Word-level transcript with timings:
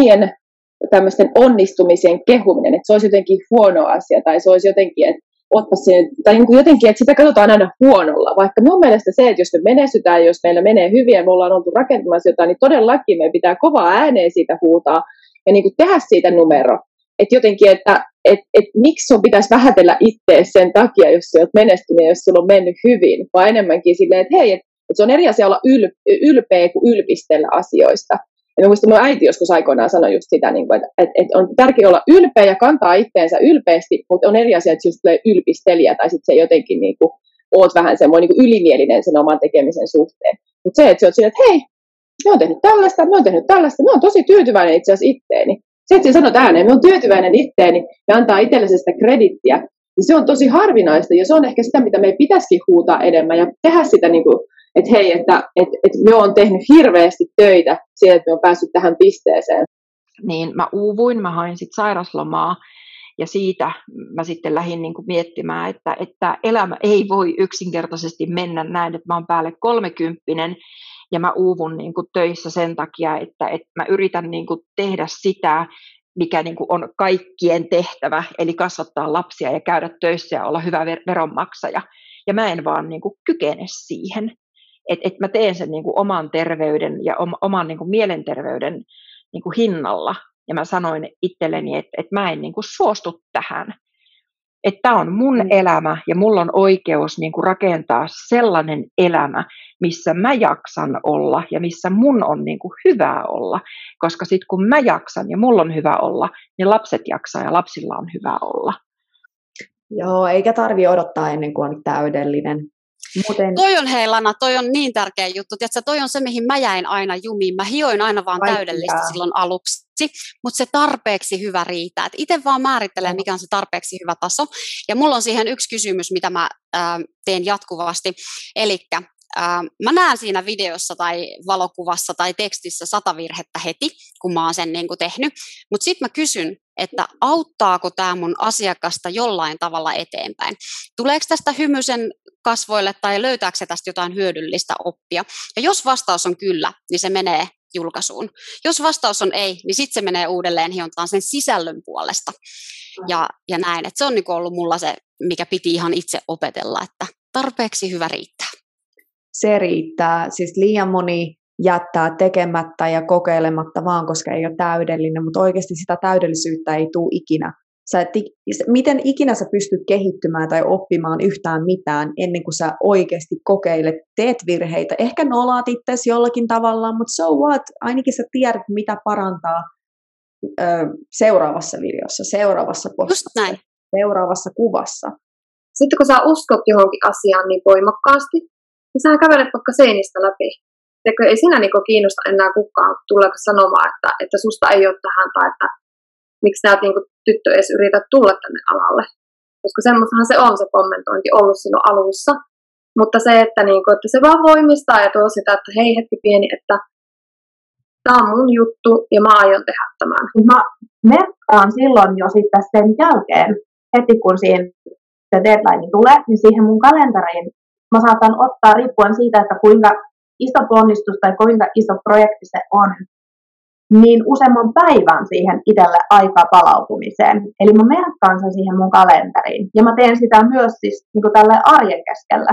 omien 0.00 0.32
tämmöisten 0.90 1.30
onnistumisien 1.34 2.20
kehuminen, 2.26 2.74
että 2.74 2.86
se 2.86 2.92
olisi 2.92 3.06
jotenkin 3.06 3.38
huono 3.50 3.86
asia 3.86 4.20
tai 4.24 4.40
se 4.40 4.50
olisi 4.50 4.68
jotenkin, 4.68 5.08
että 5.08 5.20
ottaa 5.54 5.76
siihen, 5.76 6.08
tai 6.24 6.34
niin 6.34 6.46
kuin 6.46 6.56
jotenkin, 6.56 6.90
että 6.90 6.98
sitä 6.98 7.14
katsotaan 7.14 7.50
aina 7.50 7.70
huonolla. 7.80 8.36
Vaikka 8.36 8.60
mun 8.68 8.78
mielestä 8.78 9.10
se, 9.14 9.28
että 9.28 9.40
jos 9.40 9.52
me 9.52 9.74
menestytään, 9.74 10.26
jos 10.26 10.36
meillä 10.44 10.62
menee 10.62 10.90
hyvin 10.90 11.14
ja 11.14 11.24
me 11.24 11.30
ollaan 11.30 11.52
oltu 11.52 11.70
rakentamassa 11.70 12.30
jotain, 12.30 12.48
niin 12.48 12.56
todellakin 12.60 13.18
meidän 13.18 13.32
pitää 13.32 13.56
kovaa 13.60 13.88
ääneen 13.88 14.30
siitä 14.30 14.58
huutaa 14.60 15.02
ja 15.46 15.52
niin 15.52 15.62
kuin 15.62 15.74
tehdä 15.76 15.98
siitä 16.08 16.30
numero. 16.30 16.78
Että 17.18 17.34
jotenkin, 17.34 17.70
että 17.70 18.04
et, 18.24 18.38
et, 18.54 18.64
miksi 18.76 19.06
sun 19.06 19.22
pitäisi 19.22 19.50
vähätellä 19.50 19.96
itseä 20.00 20.44
sen 20.44 20.72
takia, 20.72 21.10
jos 21.10 21.24
sä 21.24 21.38
oot 21.40 21.54
menestynyt, 21.54 22.08
jos 22.08 22.18
sulla 22.18 22.40
on 22.40 22.46
mennyt 22.46 22.76
hyvin, 22.88 23.26
vaan 23.34 23.48
enemmänkin 23.48 23.96
silleen, 23.96 24.20
että 24.20 24.36
hei, 24.38 24.52
että 24.52 24.66
et 24.90 24.96
se 24.96 25.02
on 25.02 25.10
eri 25.10 25.28
asia 25.28 25.46
olla 25.46 25.60
yl, 25.64 25.88
ylpeä 26.22 26.68
kuin 26.68 26.94
ylpistellä 26.94 27.48
asioista. 27.52 28.14
Ja 28.60 28.66
muistan, 28.66 28.90
mun 28.90 29.00
äiti 29.00 29.24
joskus 29.24 29.50
aikoinaan 29.50 29.90
sanoi 29.90 30.14
just 30.14 30.26
sitä, 30.30 30.50
niin 30.50 30.68
kuin, 30.68 30.76
että, 30.76 30.88
että, 30.98 31.12
että 31.20 31.38
on 31.38 31.48
tärkeää 31.56 31.88
olla 31.88 32.02
ylpeä 32.08 32.44
ja 32.44 32.54
kantaa 32.54 32.94
itteensä 32.94 33.36
ylpeästi, 33.38 34.04
mutta 34.10 34.28
on 34.28 34.36
eri 34.36 34.54
asia, 34.54 34.72
että 34.72 34.88
just 34.88 34.98
tulee 35.02 35.18
ylpistelijä 35.26 35.94
tai 35.94 36.10
sitten 36.10 36.34
se 36.34 36.40
jotenkin 36.40 36.80
niin 36.80 36.96
kuin, 36.98 37.10
oot 37.56 37.74
vähän 37.74 37.98
semmoinen 37.98 38.28
niin 38.28 38.44
ylimielinen 38.44 39.04
sen 39.04 39.16
oman 39.16 39.38
tekemisen 39.40 39.88
suhteen. 39.88 40.36
Mutta 40.64 40.82
se, 40.82 40.90
että 40.90 41.00
sä 41.00 41.06
oot 41.06 41.14
silleen, 41.14 41.32
että 41.34 41.44
hei, 41.48 41.58
mä 42.24 42.30
oon 42.30 42.38
tehnyt 42.38 42.58
tällaista, 42.62 43.04
mä 43.04 43.16
oon 43.16 43.24
tehnyt 43.24 43.46
tällaista, 43.46 43.82
mä 43.82 43.90
oon 43.90 44.00
tosi 44.00 44.22
tyytyväinen 44.22 44.74
itse 44.74 44.92
asiassa 44.92 45.10
itteeni. 45.14 45.60
Se, 45.86 45.94
että 45.94 46.08
sä 46.08 46.12
sanot 46.12 46.36
ääneen, 46.36 46.66
mä 46.66 46.72
oon 46.72 46.80
tyytyväinen 46.80 47.34
itteeni 47.34 47.84
ja 48.08 48.16
antaa 48.16 48.38
itsellesi 48.38 48.78
sitä 48.78 48.92
kredittiä, 48.98 49.56
niin 49.96 50.06
se 50.06 50.14
on 50.14 50.26
tosi 50.26 50.46
harvinaista 50.46 51.14
ja 51.14 51.26
se 51.26 51.34
on 51.34 51.44
ehkä 51.44 51.62
sitä, 51.62 51.80
mitä 51.80 51.98
meidän 51.98 52.18
pitäisikin 52.18 52.60
huutaa 52.68 53.02
enemmän 53.02 53.38
ja 53.38 53.46
tehdä 53.62 53.84
sitä 53.84 54.08
niin 54.08 54.24
kuin, 54.24 54.38
että 54.74 54.90
hei, 54.90 55.12
että 55.12 55.48
et, 55.56 55.68
et 55.84 55.92
me 56.04 56.14
on 56.14 56.34
tehnyt 56.34 56.60
hirveästi 56.68 57.24
töitä 57.36 57.78
siihen, 57.94 58.16
että 58.16 58.30
me 58.30 58.32
on 58.32 58.40
päässyt 58.42 58.70
tähän 58.72 58.96
pisteeseen. 58.98 59.64
Niin 60.22 60.56
mä 60.56 60.68
uuvuin, 60.72 61.22
mä 61.22 61.30
hain 61.30 61.56
sitten 61.56 61.84
sairaslomaa 61.84 62.56
ja 63.18 63.26
siitä 63.26 63.72
mä 64.14 64.24
sitten 64.24 64.54
lähdin 64.54 64.82
niin 64.82 64.94
kuin 64.94 65.06
miettimään, 65.06 65.70
että, 65.70 65.96
että 66.00 66.38
elämä 66.44 66.76
ei 66.82 67.04
voi 67.08 67.34
yksinkertaisesti 67.38 68.26
mennä 68.26 68.64
näin, 68.64 68.94
että 68.94 69.08
mä 69.08 69.14
oon 69.14 69.26
päälle 69.26 69.52
kolmekymppinen 69.60 70.56
ja 71.12 71.20
mä 71.20 71.32
uuvun 71.36 71.76
niin 71.76 71.94
kuin 71.94 72.06
töissä 72.12 72.50
sen 72.50 72.76
takia, 72.76 73.16
että, 73.16 73.48
että 73.48 73.68
mä 73.78 73.84
yritän 73.88 74.30
niin 74.30 74.46
kuin 74.46 74.60
tehdä 74.76 75.06
sitä, 75.08 75.66
mikä 76.18 76.42
niin 76.42 76.56
kuin 76.56 76.66
on 76.70 76.88
kaikkien 76.96 77.68
tehtävä, 77.68 78.24
eli 78.38 78.54
kasvattaa 78.54 79.12
lapsia 79.12 79.52
ja 79.52 79.60
käydä 79.60 79.90
töissä 80.00 80.36
ja 80.36 80.44
olla 80.44 80.60
hyvä 80.60 80.86
veronmaksaja. 81.06 81.82
Ja 82.26 82.34
mä 82.34 82.52
en 82.52 82.64
vaan 82.64 82.88
niin 82.88 83.00
kuin 83.00 83.14
kykene 83.26 83.64
siihen 83.66 84.32
että 84.88 85.08
et 85.08 85.20
mä 85.20 85.28
teen 85.28 85.54
sen 85.54 85.70
niin 85.70 85.84
kuin 85.84 85.98
oman 85.98 86.30
terveyden 86.30 87.04
ja 87.04 87.16
om, 87.16 87.32
oman 87.40 87.68
niin 87.68 87.78
kuin 87.78 87.90
mielenterveyden 87.90 88.84
niin 89.32 89.42
kuin 89.42 89.54
hinnalla. 89.56 90.14
Ja 90.48 90.54
mä 90.54 90.64
sanoin 90.64 91.08
itselleni, 91.22 91.76
että 91.76 91.90
et 91.98 92.06
mä 92.12 92.32
en 92.32 92.40
niin 92.40 92.52
kuin 92.52 92.64
suostu 92.76 93.22
tähän. 93.32 93.74
Että 94.64 94.80
tämä 94.82 95.00
on 95.00 95.12
mun 95.12 95.36
mm. 95.36 95.46
elämä 95.50 95.96
ja 96.08 96.14
mulla 96.14 96.40
on 96.40 96.50
oikeus 96.52 97.18
niin 97.18 97.32
kuin 97.32 97.44
rakentaa 97.44 98.06
sellainen 98.28 98.84
elämä, 98.98 99.44
missä 99.80 100.14
mä 100.14 100.34
jaksan 100.34 101.00
olla 101.02 101.42
ja 101.50 101.60
missä 101.60 101.90
mun 101.90 102.24
on 102.24 102.44
niin 102.44 102.58
kuin 102.58 102.72
hyvä 102.84 103.24
olla. 103.28 103.60
Koska 103.98 104.24
sitten 104.24 104.46
kun 104.50 104.68
mä 104.68 104.78
jaksan 104.78 105.30
ja 105.30 105.36
mulla 105.36 105.62
on 105.62 105.74
hyvä 105.74 105.96
olla, 106.02 106.28
niin 106.58 106.70
lapset 106.70 107.02
jaksaa 107.08 107.42
ja 107.42 107.52
lapsilla 107.52 107.96
on 107.96 108.06
hyvä 108.14 108.38
olla. 108.42 108.72
Joo, 109.90 110.26
eikä 110.26 110.52
tarvi 110.52 110.86
odottaa 110.86 111.30
ennen 111.30 111.54
kuin 111.54 111.70
on 111.70 111.82
täydellinen. 111.84 112.58
Muuten... 113.28 113.54
Toi 113.54 113.76
on 113.76 113.86
hei 113.86 114.06
Lana, 114.06 114.34
toi 114.34 114.56
on 114.56 114.72
niin 114.72 114.92
tärkeä 114.92 115.28
juttu. 115.28 115.56
Tiedätkö, 115.56 115.82
toi 115.84 116.00
on 116.00 116.08
se, 116.08 116.20
mihin 116.20 116.44
mä 116.46 116.58
jäin 116.58 116.86
aina 116.86 117.16
jumiin. 117.16 117.54
Mä 117.54 117.64
hioin 117.64 118.02
aina 118.02 118.24
vaan 118.24 118.40
Vaikka. 118.40 118.56
täydellistä 118.56 119.08
silloin 119.12 119.30
aluksi, 119.34 119.86
mutta 120.44 120.56
se 120.56 120.66
tarpeeksi 120.72 121.40
hyvä 121.40 121.64
riittää. 121.64 122.08
Itse 122.16 122.44
vaan 122.44 122.62
määrittelee, 122.62 123.14
mikä 123.14 123.32
on 123.32 123.38
se 123.38 123.46
tarpeeksi 123.50 123.98
hyvä 124.02 124.14
taso. 124.20 124.46
Ja 124.88 124.96
mulla 124.96 125.16
on 125.16 125.22
siihen 125.22 125.48
yksi 125.48 125.68
kysymys, 125.68 126.12
mitä 126.12 126.30
mä 126.30 126.48
äh, 126.76 126.98
teen 127.24 127.44
jatkuvasti. 127.44 128.12
Eli 128.56 128.78
mä 129.84 129.92
näen 129.92 130.18
siinä 130.18 130.46
videossa 130.46 130.96
tai 130.96 131.26
valokuvassa 131.46 132.14
tai 132.14 132.34
tekstissä 132.34 132.86
sata 132.86 133.16
virhettä 133.16 133.58
heti, 133.64 133.90
kun 134.20 134.34
mä 134.34 134.44
oon 134.44 134.54
sen 134.54 134.72
niin 134.72 134.88
kuin 134.88 134.98
tehnyt. 134.98 135.32
Mutta 135.70 135.84
sitten 135.84 136.04
mä 136.04 136.08
kysyn, 136.08 136.56
että 136.80 137.08
auttaako 137.20 137.90
tämä 137.90 138.14
mun 138.14 138.34
asiakasta 138.38 139.08
jollain 139.08 139.58
tavalla 139.58 139.94
eteenpäin. 139.94 140.56
Tuleeko 140.96 141.24
tästä 141.28 141.52
hymysen 141.52 142.10
kasvoille 142.44 142.94
tai 143.00 143.22
löytääkö 143.22 143.58
se 143.58 143.66
tästä 143.66 143.90
jotain 143.90 144.14
hyödyllistä 144.14 144.74
oppia? 144.84 145.24
Ja 145.56 145.62
jos 145.62 145.84
vastaus 145.84 146.26
on 146.26 146.36
kyllä, 146.36 146.72
niin 146.90 146.98
se 146.98 147.10
menee 147.10 147.48
julkaisuun. 147.74 148.30
Jos 148.64 148.82
vastaus 148.82 149.22
on 149.22 149.32
ei, 149.32 149.60
niin 149.64 149.74
sitten 149.74 149.94
se 149.94 150.04
menee 150.04 150.26
uudelleen 150.26 150.70
hiontaan 150.70 151.08
sen 151.08 151.22
sisällön 151.22 151.82
puolesta. 151.84 152.32
Ja, 153.08 153.28
ja 153.48 153.58
näin, 153.58 153.86
että 153.86 153.98
se 153.98 154.04
on 154.04 154.14
niinku 154.14 154.32
ollut 154.32 154.54
mulla 154.54 154.78
se, 154.78 154.94
mikä 155.22 155.46
piti 155.46 155.72
ihan 155.72 155.94
itse 155.94 156.18
opetella, 156.28 156.80
että 156.82 157.14
tarpeeksi 157.32 157.90
hyvä 157.90 158.08
riittää. 158.08 158.48
Se 159.32 159.58
riittää. 159.58 160.30
Siis 160.30 160.52
liian 160.56 160.88
moni 160.88 161.39
jättää 161.64 162.14
tekemättä 162.18 162.88
ja 162.88 163.02
kokeilematta 163.06 163.84
vaan, 163.84 164.06
koska 164.06 164.30
ei 164.30 164.46
ole 164.46 164.54
täydellinen, 164.56 165.24
mutta 165.24 165.40
oikeasti 165.40 165.74
sitä 165.74 165.96
täydellisyyttä 166.00 166.76
ei 166.76 166.88
tule 166.92 167.08
ikinä. 167.10 167.52
Sä 167.90 168.00
et, 168.00 168.08
miten 168.66 169.00
ikinä 169.04 169.34
sä 169.34 169.46
pystyt 169.50 169.80
kehittymään 169.88 170.48
tai 170.48 170.62
oppimaan 170.66 171.20
yhtään 171.20 171.64
mitään 171.64 172.12
ennen 172.16 172.44
kuin 172.44 172.58
sä 172.58 172.72
oikeasti 172.84 173.36
kokeilet, 173.44 173.94
teet 174.16 174.36
virheitä, 174.46 174.94
ehkä 174.98 175.24
nolaat 175.24 175.68
itsesi 175.68 176.10
jollakin 176.10 176.46
tavalla, 176.46 176.92
mutta 176.92 177.12
so 177.16 177.34
what, 177.34 177.62
ainakin 177.80 178.16
sä 178.16 178.22
tiedät, 178.32 178.62
mitä 178.68 178.96
parantaa 179.04 179.62
ö, 180.60 180.64
seuraavassa 181.12 181.78
videossa, 181.80 182.24
seuraavassa 182.24 182.88
postissa, 182.96 183.40
seuraavassa 183.96 184.50
kuvassa. 184.56 185.08
Sitten 185.78 185.96
kun 185.98 186.06
sä 186.06 186.18
uskot 186.32 186.62
johonkin 186.66 187.00
asiaan 187.08 187.48
niin 187.48 187.62
voimakkaasti, 187.66 188.38
niin 188.92 189.02
sä 189.02 189.18
kävelet 189.22 189.50
vaikka 189.54 189.72
seinistä 189.76 190.18
läpi. 190.26 190.69
Eikö, 191.06 191.22
ei 191.30 191.36
sinä 191.42 191.58
niin 191.58 191.86
kiinnosta 191.88 192.22
enää 192.32 192.50
kukaan 192.58 192.94
tulla 193.08 193.28
sanomaan, 193.48 193.86
että, 193.92 194.10
että 194.22 194.36
susta 194.44 194.66
ei 194.74 194.82
ole 194.88 195.02
tähän 195.06 195.28
tai 195.34 195.46
että 195.52 195.68
miksi 196.44 196.62
sä 196.62 196.74
et 196.74 196.82
niin 196.82 197.06
tyttö 197.26 197.48
edes 197.52 197.70
yritä 197.76 197.98
tulla 198.12 198.34
tänne 198.42 198.60
alalle. 198.72 199.04
Koska 199.62 199.80
semmoistahan 199.88 200.30
se 200.30 200.36
on 200.46 200.54
se 200.60 200.66
kommentointi 200.76 201.28
ollut 201.38 201.58
silloin 201.62 201.88
alussa. 201.90 202.32
Mutta 202.98 203.18
se, 203.26 203.32
että, 203.44 203.62
niin 203.70 203.82
kuin, 203.82 203.94
että 203.96 204.08
se 204.12 204.18
vaan 204.26 204.40
voimistaa 204.50 205.00
ja 205.04 205.10
tuo 205.14 205.28
sitä, 205.36 205.52
että 205.56 205.70
hei 205.78 205.90
hetki 205.96 206.16
pieni, 206.24 206.48
että 206.56 206.76
tämä 208.04 208.18
on 208.22 208.28
mun 208.34 208.50
juttu 208.60 208.90
ja 209.14 209.20
mä 209.26 209.32
aion 209.42 209.64
tehdä 209.68 209.86
tämän. 210.00 210.24
Mä 210.50 210.58
merkkaan 211.14 211.68
silloin 211.78 212.12
jo 212.22 212.26
sitten 212.36 212.64
sen 212.72 212.86
jälkeen, 213.02 213.50
heti 213.94 214.14
kun 214.22 214.38
siinä 214.42 214.66
se 215.30 215.38
deadline 215.46 215.86
tulee, 215.96 216.18
niin 216.28 216.40
siihen 216.44 216.64
mun 216.68 216.80
kalentariin 216.86 217.46
mä 217.92 217.98
saatan 218.06 218.34
ottaa 218.46 218.72
riippuen 218.78 219.14
siitä, 219.20 219.36
että 219.42 219.56
kuinka 219.64 219.90
iso 220.46 220.60
ponnistus 220.70 221.16
tai 221.20 221.32
kuinka 221.40 221.66
iso 221.80 221.94
projekti 222.04 222.46
se 222.52 222.60
on, 222.82 222.90
niin 224.02 224.20
useamman 224.32 224.70
päivän 224.80 225.24
siihen 225.30 225.58
itselle 225.70 226.00
aikaa 226.18 226.46
palautumiseen. 226.56 227.36
Eli 227.60 227.72
mä 227.78 227.84
merkkaan 227.96 228.40
sen 228.40 228.52
siihen 228.56 228.76
mun 228.80 228.96
kalenteriin. 228.98 229.64
Ja 229.76 229.82
mä 229.82 229.92
teen 229.98 230.16
sitä 230.22 230.38
myös 230.54 230.72
siis 230.80 230.96
niin 231.14 231.22
kuin 231.22 231.34
tälle 231.36 231.56
arjen 231.76 232.02
keskellä. 232.08 232.52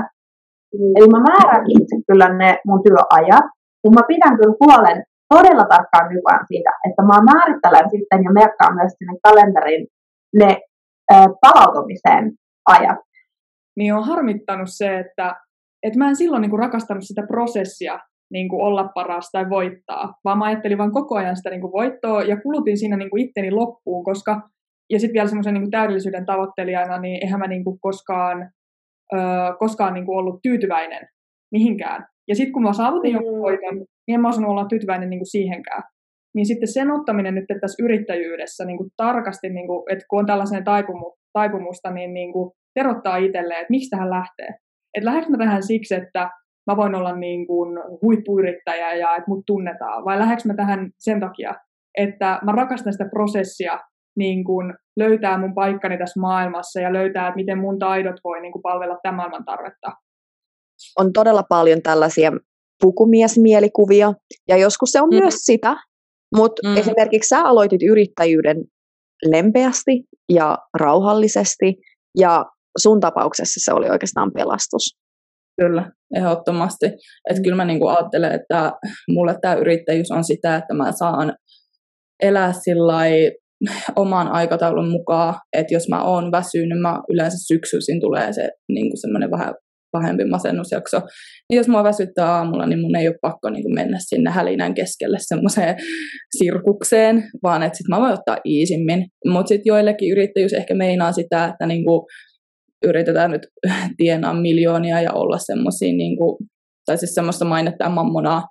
Mm. 0.74 0.92
Eli 0.98 1.08
mä 1.16 1.22
määrän 1.30 1.66
itse 1.76 1.96
kyllä 2.08 2.30
ne 2.42 2.50
mun 2.68 2.82
työajat, 2.86 3.46
mutta 3.82 3.96
mä 3.98 4.10
pidän 4.12 4.38
kyllä 4.38 4.60
huolen 4.62 5.00
todella 5.34 5.66
tarkkaan 5.74 6.08
nykyään 6.14 6.46
siitä, 6.48 6.72
että 6.88 7.02
mä 7.10 7.28
määrittelen 7.32 7.90
sitten 7.96 8.24
ja 8.26 8.32
merkkaan 8.42 8.76
myös 8.76 8.94
sinne 8.98 9.16
kalenteriin 9.28 9.88
ne 10.40 10.52
ä, 11.14 11.16
palautumiseen 11.42 12.26
ajat. 12.76 13.00
Niin 13.78 13.94
on 13.94 14.08
harmittanut 14.12 14.70
se, 14.80 15.00
että, 15.00 15.36
että 15.84 16.00
mä 16.00 16.10
en 16.10 16.16
silloin 16.16 16.42
niin 16.42 16.50
kuin 16.50 16.60
rakastanut 16.60 17.04
sitä 17.04 17.24
prosessia, 17.28 18.00
niin 18.32 18.50
kuin 18.50 18.62
olla 18.62 18.90
paras 18.96 19.30
tai 19.32 19.50
voittaa, 19.50 20.14
vaan 20.24 20.38
mä 20.38 20.46
ajattelin 20.46 20.78
vaan 20.78 20.92
koko 20.92 21.16
ajan 21.16 21.38
sitä 21.38 21.50
niin 21.50 21.62
kuin 21.62 21.74
voittoa 21.74 22.24
ja 22.24 22.42
kulutin 22.42 22.78
siinä 22.78 22.98
niin 22.98 23.10
kuin 23.10 23.24
itteni 23.26 23.52
loppuun, 23.52 24.04
koska 24.04 24.42
ja 24.90 25.00
sitten 25.00 25.14
vielä 25.14 25.28
semmoisen 25.28 25.54
niin 25.54 25.72
täydellisyyden 25.72 26.26
tavoittelijana, 26.26 26.98
niin 26.98 27.24
eihän 27.24 27.40
mä 27.40 27.48
niin 27.48 27.64
kuin 27.64 27.80
koskaan, 27.80 28.52
öö, 29.14 29.20
koskaan 29.60 29.94
niin 29.94 30.06
kuin 30.06 30.18
ollut 30.18 30.40
tyytyväinen 30.44 31.08
mihinkään. 31.52 32.06
Ja 32.28 32.36
sitten 32.36 32.54
kun 32.54 32.64
mä 32.64 32.74
saavutin 32.74 33.14
jonkun 33.14 33.34
mm. 33.34 33.42
voiton, 33.42 33.76
niin 33.76 34.16
en 34.16 34.22
mä 34.22 34.30
osannut 34.30 34.52
olla 34.52 34.66
tyytyväinen 34.66 35.10
niin 35.10 35.20
kuin 35.20 35.32
siihenkään. 35.32 35.84
Niin 36.36 36.46
sitten 36.46 36.68
sen 36.68 36.92
ottaminen 36.92 37.36
nyt 37.36 37.46
tässä 37.62 37.84
yrittäjyydessä 37.84 38.66
niin 38.66 38.78
kuin 38.78 38.90
tarkasti, 38.98 39.50
niin 39.50 39.68
kuin, 39.68 39.94
että 39.94 40.06
kun 40.10 40.20
on 40.20 40.26
tällaisen 40.26 40.64
taipumu, 40.64 41.14
taipumusta, 41.34 41.92
niin, 41.92 42.14
niin 42.14 42.34
kuin 42.34 42.52
terottaa 42.74 43.18
itselleen, 43.18 43.60
että 43.60 43.72
miksi 43.72 43.90
tähän 43.90 44.10
lähtee. 44.10 44.50
Että 44.98 45.10
lähdekö 45.10 45.30
mä 45.30 45.38
tähän 45.38 45.64
siksi, 45.64 45.96
että 45.96 46.30
mä 46.68 46.78
voin 46.78 46.96
olla 46.96 47.16
niin 47.16 47.48
kuin 47.48 47.80
huippuyrittäjä 48.02 48.94
ja 48.94 49.16
että 49.16 49.32
mut 49.32 49.46
tunnetaan, 49.46 50.06
vai 50.06 50.20
lähdekö 50.20 50.42
mä 50.46 50.56
tähän 50.56 50.90
sen 50.98 51.20
takia, 51.20 51.56
että 51.98 52.40
mä 52.44 52.52
rakastan 52.52 52.94
sitä 52.94 53.06
prosessia, 53.10 53.80
niin 54.18 54.44
kuin 54.44 54.74
löytää 55.00 55.38
mun 55.38 55.56
paikkani 55.56 55.98
tässä 55.98 56.20
maailmassa 56.20 56.80
ja 56.80 56.94
löytää, 56.94 57.28
että 57.28 57.36
miten 57.36 57.58
mun 57.58 57.80
taidot 57.80 58.16
voi 58.24 58.42
niin 58.42 58.52
kuin 58.52 58.62
palvella 58.62 58.98
tämän 59.04 59.16
maailman 59.16 59.46
tarvetta. 59.46 59.92
On 61.00 61.14
todella 61.14 61.44
paljon 61.50 61.82
tällaisia 61.82 62.32
pukumiesmielikuvia, 62.82 64.14
ja 64.48 64.58
joskus 64.58 64.92
se 64.92 65.02
on 65.02 65.10
mm. 65.10 65.16
myös 65.16 65.36
sitä, 65.36 65.76
Mutta 66.36 66.68
mm. 66.68 66.78
esimerkiksi 66.78 67.30
sä 67.30 67.44
aloitit 67.44 67.84
yrittäjyyden 67.84 68.58
lempeästi 69.26 70.04
ja 70.32 70.58
rauhallisesti, 70.74 71.76
ja 72.20 72.46
sun 72.78 73.00
tapauksessa 73.00 73.60
se 73.64 73.74
oli 73.74 73.90
oikeastaan 73.90 74.32
pelastus. 74.34 74.98
Kyllä, 75.62 75.92
ehdottomasti. 76.16 76.86
Että 77.30 77.42
kyllä 77.44 77.56
mä 77.56 77.66
niinku 77.66 77.88
ajattelen, 77.88 78.32
että 78.32 78.72
mulle 79.10 79.36
tämä 79.42 79.54
yrittäjyys 79.54 80.12
on 80.12 80.24
sitä, 80.24 80.56
että 80.56 80.74
mä 80.74 80.92
saan 80.92 81.34
elää 82.24 82.54
sillä 82.54 82.94
oman 83.96 84.28
aikataulun 84.28 84.90
mukaan, 84.90 85.36
että 85.54 85.74
jos 85.74 85.90
mä 85.90 86.04
oon 86.04 86.32
väsynyt, 86.32 86.70
niin 86.70 86.82
mä 86.82 87.00
yleensä 87.10 87.38
syksyisin 87.48 88.02
tulee 88.02 88.34
se 88.34 88.50
niin 88.70 89.02
semmoinen 89.02 89.32
vähän 89.32 89.54
pahempi 89.92 90.26
masennusjakso. 90.26 91.02
Niin 91.50 91.58
jos 91.58 91.68
mua 91.68 91.84
väsyttää 91.84 92.32
aamulla, 92.36 92.66
niin 92.66 92.80
mun 92.80 92.96
ei 92.96 93.08
ole 93.08 93.16
pakko 93.22 93.50
niin 93.50 93.74
mennä 93.76 93.98
sinne 94.00 94.32
hälinän 94.32 94.74
keskelle 94.74 95.18
semmoiseen 95.20 95.76
sirkukseen, 96.38 97.24
vaan 97.44 97.64
että 97.64 97.78
sit 97.78 97.88
mä 97.90 98.00
voin 98.00 98.14
ottaa 98.14 98.38
iisimmin. 98.46 99.06
Mutta 99.26 99.48
sitten 99.48 99.70
joillekin 99.72 100.12
yrittäjyys 100.12 100.54
ehkä 100.54 100.76
meinaa 100.76 101.12
sitä, 101.12 101.46
että 101.46 101.66
niin 101.66 101.86
kuin 101.86 102.02
yritetään 102.86 103.32
nyt 103.32 103.48
tienaa 103.98 104.34
miljoonia 104.34 105.02
ja 105.02 105.14
olla 105.14 105.38
semmoisia, 105.38 105.94
niin 105.94 106.18
kuin, 106.18 106.38
tai 106.86 106.98
siis 106.98 107.16
semmoista 107.16 107.46
mainetta 107.46 107.84
ja 107.84 107.90
mammonaa, 107.90 108.44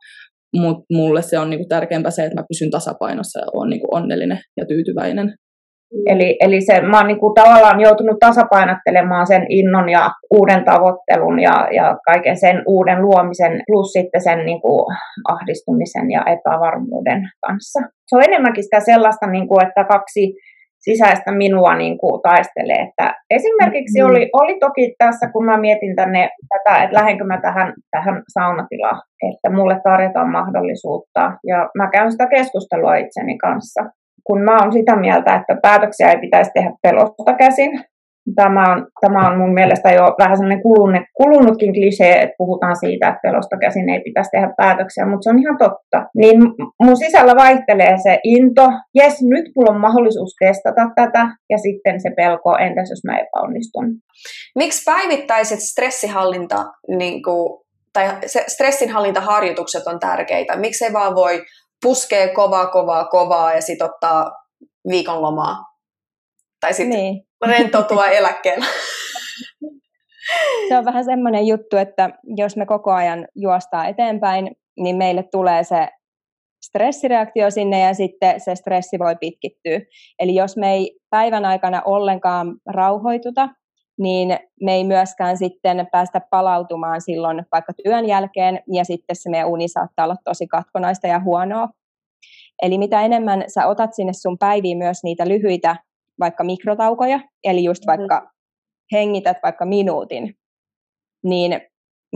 mutta 0.57 0.85
mulle 0.93 1.23
se 1.23 1.39
on 1.39 1.51
niinku 1.51 1.67
tärkeämpää 1.69 2.11
se, 2.11 2.25
että 2.25 2.41
mä 2.41 2.47
pysyn 2.49 2.71
tasapainossa 2.71 3.41
ja 3.41 3.47
olen 3.53 3.71
niinku 3.71 3.89
onnellinen 3.91 4.39
ja 4.57 4.67
tyytyväinen. 4.67 5.35
Eli, 6.07 6.37
eli 6.41 6.61
se, 6.61 6.81
mä 6.81 6.99
oon 6.99 7.07
niinku 7.07 7.33
tavallaan 7.35 7.81
joutunut 7.81 8.19
tasapainottelemaan 8.21 9.27
sen 9.27 9.47
innon 9.49 9.89
ja 9.89 10.11
uuden 10.31 10.65
tavoittelun 10.65 11.41
ja, 11.41 11.69
ja 11.73 11.97
kaiken 12.07 12.37
sen 12.37 12.63
uuden 12.67 13.03
luomisen 13.03 13.63
plus 13.67 13.93
sitten 13.93 14.21
sen 14.21 14.39
niinku 14.45 14.87
ahdistumisen 15.29 16.11
ja 16.11 16.25
epävarmuuden 16.35 17.23
kanssa. 17.47 17.81
Se 18.07 18.17
on 18.17 18.23
enemmänkin 18.23 18.65
sitä 18.65 18.81
sellaista, 18.81 19.27
niinku, 19.27 19.55
että 19.61 19.85
kaksi 19.85 20.35
sisäistä 20.91 21.33
minua 21.33 21.77
niin 21.77 21.99
kuin 21.99 22.23
taistelee. 22.23 22.81
Että 22.89 23.15
esimerkiksi 23.31 24.03
mm. 24.03 24.09
oli, 24.09 24.31
oli 24.33 24.59
toki 24.61 24.95
tässä, 24.99 25.31
kun 25.33 25.45
mä 25.45 25.57
mietin 25.57 25.97
tänne 25.97 26.31
tätä, 26.53 26.83
että 26.83 26.97
lähdenkö 26.97 27.25
mä 27.25 27.41
tähän, 27.41 27.73
tähän 27.91 28.23
saunatilaan, 28.39 29.03
että 29.31 29.51
mulle 29.57 29.81
tarjotaan 29.85 30.31
mahdollisuutta. 30.31 31.33
Ja 31.47 31.59
mä 31.79 31.91
käyn 31.91 32.13
sitä 32.13 32.27
keskustelua 32.27 32.97
itseni 32.97 33.39
kanssa. 33.39 33.81
Kun 34.27 34.41
mä 34.41 34.57
oon 34.61 34.73
sitä 34.73 34.97
mieltä, 34.97 35.35
että 35.35 35.57
päätöksiä 35.63 36.11
ei 36.11 36.21
pitäisi 36.21 36.51
tehdä 36.55 36.73
pelosta 36.83 37.33
käsin, 37.35 37.71
Tämä 38.35 38.73
on, 38.73 38.87
tämä 39.01 39.29
on 39.29 39.39
mun 39.39 39.55
mielestä 39.55 39.93
jo 39.93 40.05
vähän 40.19 40.37
sellainen 40.37 40.63
kulunut, 40.63 41.03
kulunutkin 41.15 41.73
klisee, 41.73 42.23
että 42.23 42.35
puhutaan 42.39 42.77
siitä, 42.77 43.09
että 43.09 43.21
pelosta 43.23 43.57
käsin 43.57 43.89
ei 43.89 44.01
pitäisi 44.01 44.31
tehdä 44.31 44.55
päätöksiä, 44.57 45.07
mutta 45.07 45.23
se 45.23 45.31
on 45.31 45.39
ihan 45.39 45.59
totta. 45.59 45.99
Niin 46.15 46.39
mun 46.83 46.97
sisällä 46.97 47.35
vaihtelee 47.37 47.95
se 48.03 48.19
into, 48.25 48.69
jes, 48.95 49.23
nyt 49.23 49.45
mulla 49.57 49.75
on 49.75 49.81
mahdollisuus 49.81 50.37
testata 50.45 50.91
tätä, 50.95 51.29
ja 51.51 51.59
sitten 51.59 52.01
se 52.01 52.11
pelko, 52.17 52.57
entäs 52.57 52.91
jos 52.91 53.05
mä 53.05 53.19
epäonnistun. 53.19 53.87
Miksi 54.55 54.83
päivittäiset 54.85 55.61
stressihallinta, 55.61 56.65
niin 56.99 57.23
kuin, 57.23 57.61
tai 57.93 58.09
stressinhallintaharjoitukset 58.47 59.87
on 59.87 60.01
tärkeitä? 60.01 60.57
Miksi 60.57 60.85
ei 60.85 60.93
vaan 60.93 61.15
voi 61.15 61.43
puskea 61.83 62.29
kovaa, 62.35 62.67
kovaa, 62.67 63.05
kovaa 63.05 63.55
ja 63.55 63.61
sitten 63.61 63.85
ottaa 63.91 64.31
viikonlomaa? 64.89 65.57
Tai 66.61 66.73
sitten 66.73 66.99
niin 66.99 67.26
rentoutua 67.47 68.07
eläkkeellä. 68.07 68.67
Se 70.69 70.79
on 70.79 70.85
vähän 70.85 71.05
semmoinen 71.05 71.47
juttu, 71.47 71.77
että 71.77 72.11
jos 72.37 72.57
me 72.57 72.67
koko 72.67 72.93
ajan 72.93 73.29
juostaa 73.35 73.87
eteenpäin, 73.87 74.51
niin 74.77 74.97
meille 74.97 75.23
tulee 75.33 75.65
se 75.65 75.89
stressireaktio 76.67 77.51
sinne 77.51 77.81
ja 77.81 77.95
sitten 77.95 78.41
se 78.41 78.55
stressi 78.55 78.99
voi 78.99 79.17
pitkittyä. 79.21 79.81
Eli 80.19 80.35
jos 80.35 80.57
me 80.57 80.73
ei 80.73 80.99
päivän 81.11 81.45
aikana 81.45 81.83
ollenkaan 81.85 82.57
rauhoituta, 82.67 83.49
niin 83.99 84.39
me 84.63 84.75
ei 84.75 84.85
myöskään 84.85 85.39
sitten 85.39 85.89
päästä 85.93 86.21
palautumaan 86.31 87.01
silloin 87.01 87.43
vaikka 87.53 87.73
työn 87.85 88.09
jälkeen, 88.09 88.61
ja 88.73 88.85
sitten 88.85 89.17
se 89.17 89.31
meidän 89.31 89.49
uni 89.49 89.69
saattaa 89.69 90.05
olla 90.05 90.17
tosi 90.25 90.47
katkonaista 90.47 91.07
ja 91.07 91.21
huonoa. 91.21 91.69
Eli 92.63 92.79
mitä 92.79 93.03
enemmän 93.03 93.45
sä 93.49 93.67
otat 93.67 93.95
sinne 93.95 94.13
sun 94.13 94.39
päiviin 94.39 94.79
myös 94.79 95.05
niitä 95.05 95.29
lyhyitä 95.29 95.77
vaikka 96.21 96.45
mikrotaukoja, 96.45 97.21
eli 97.45 97.65
just 97.65 97.85
mm-hmm. 97.87 98.01
vaikka 98.01 98.31
hengität 98.93 99.37
vaikka 99.43 99.67
minuutin, 99.67 100.35
niin 101.25 101.61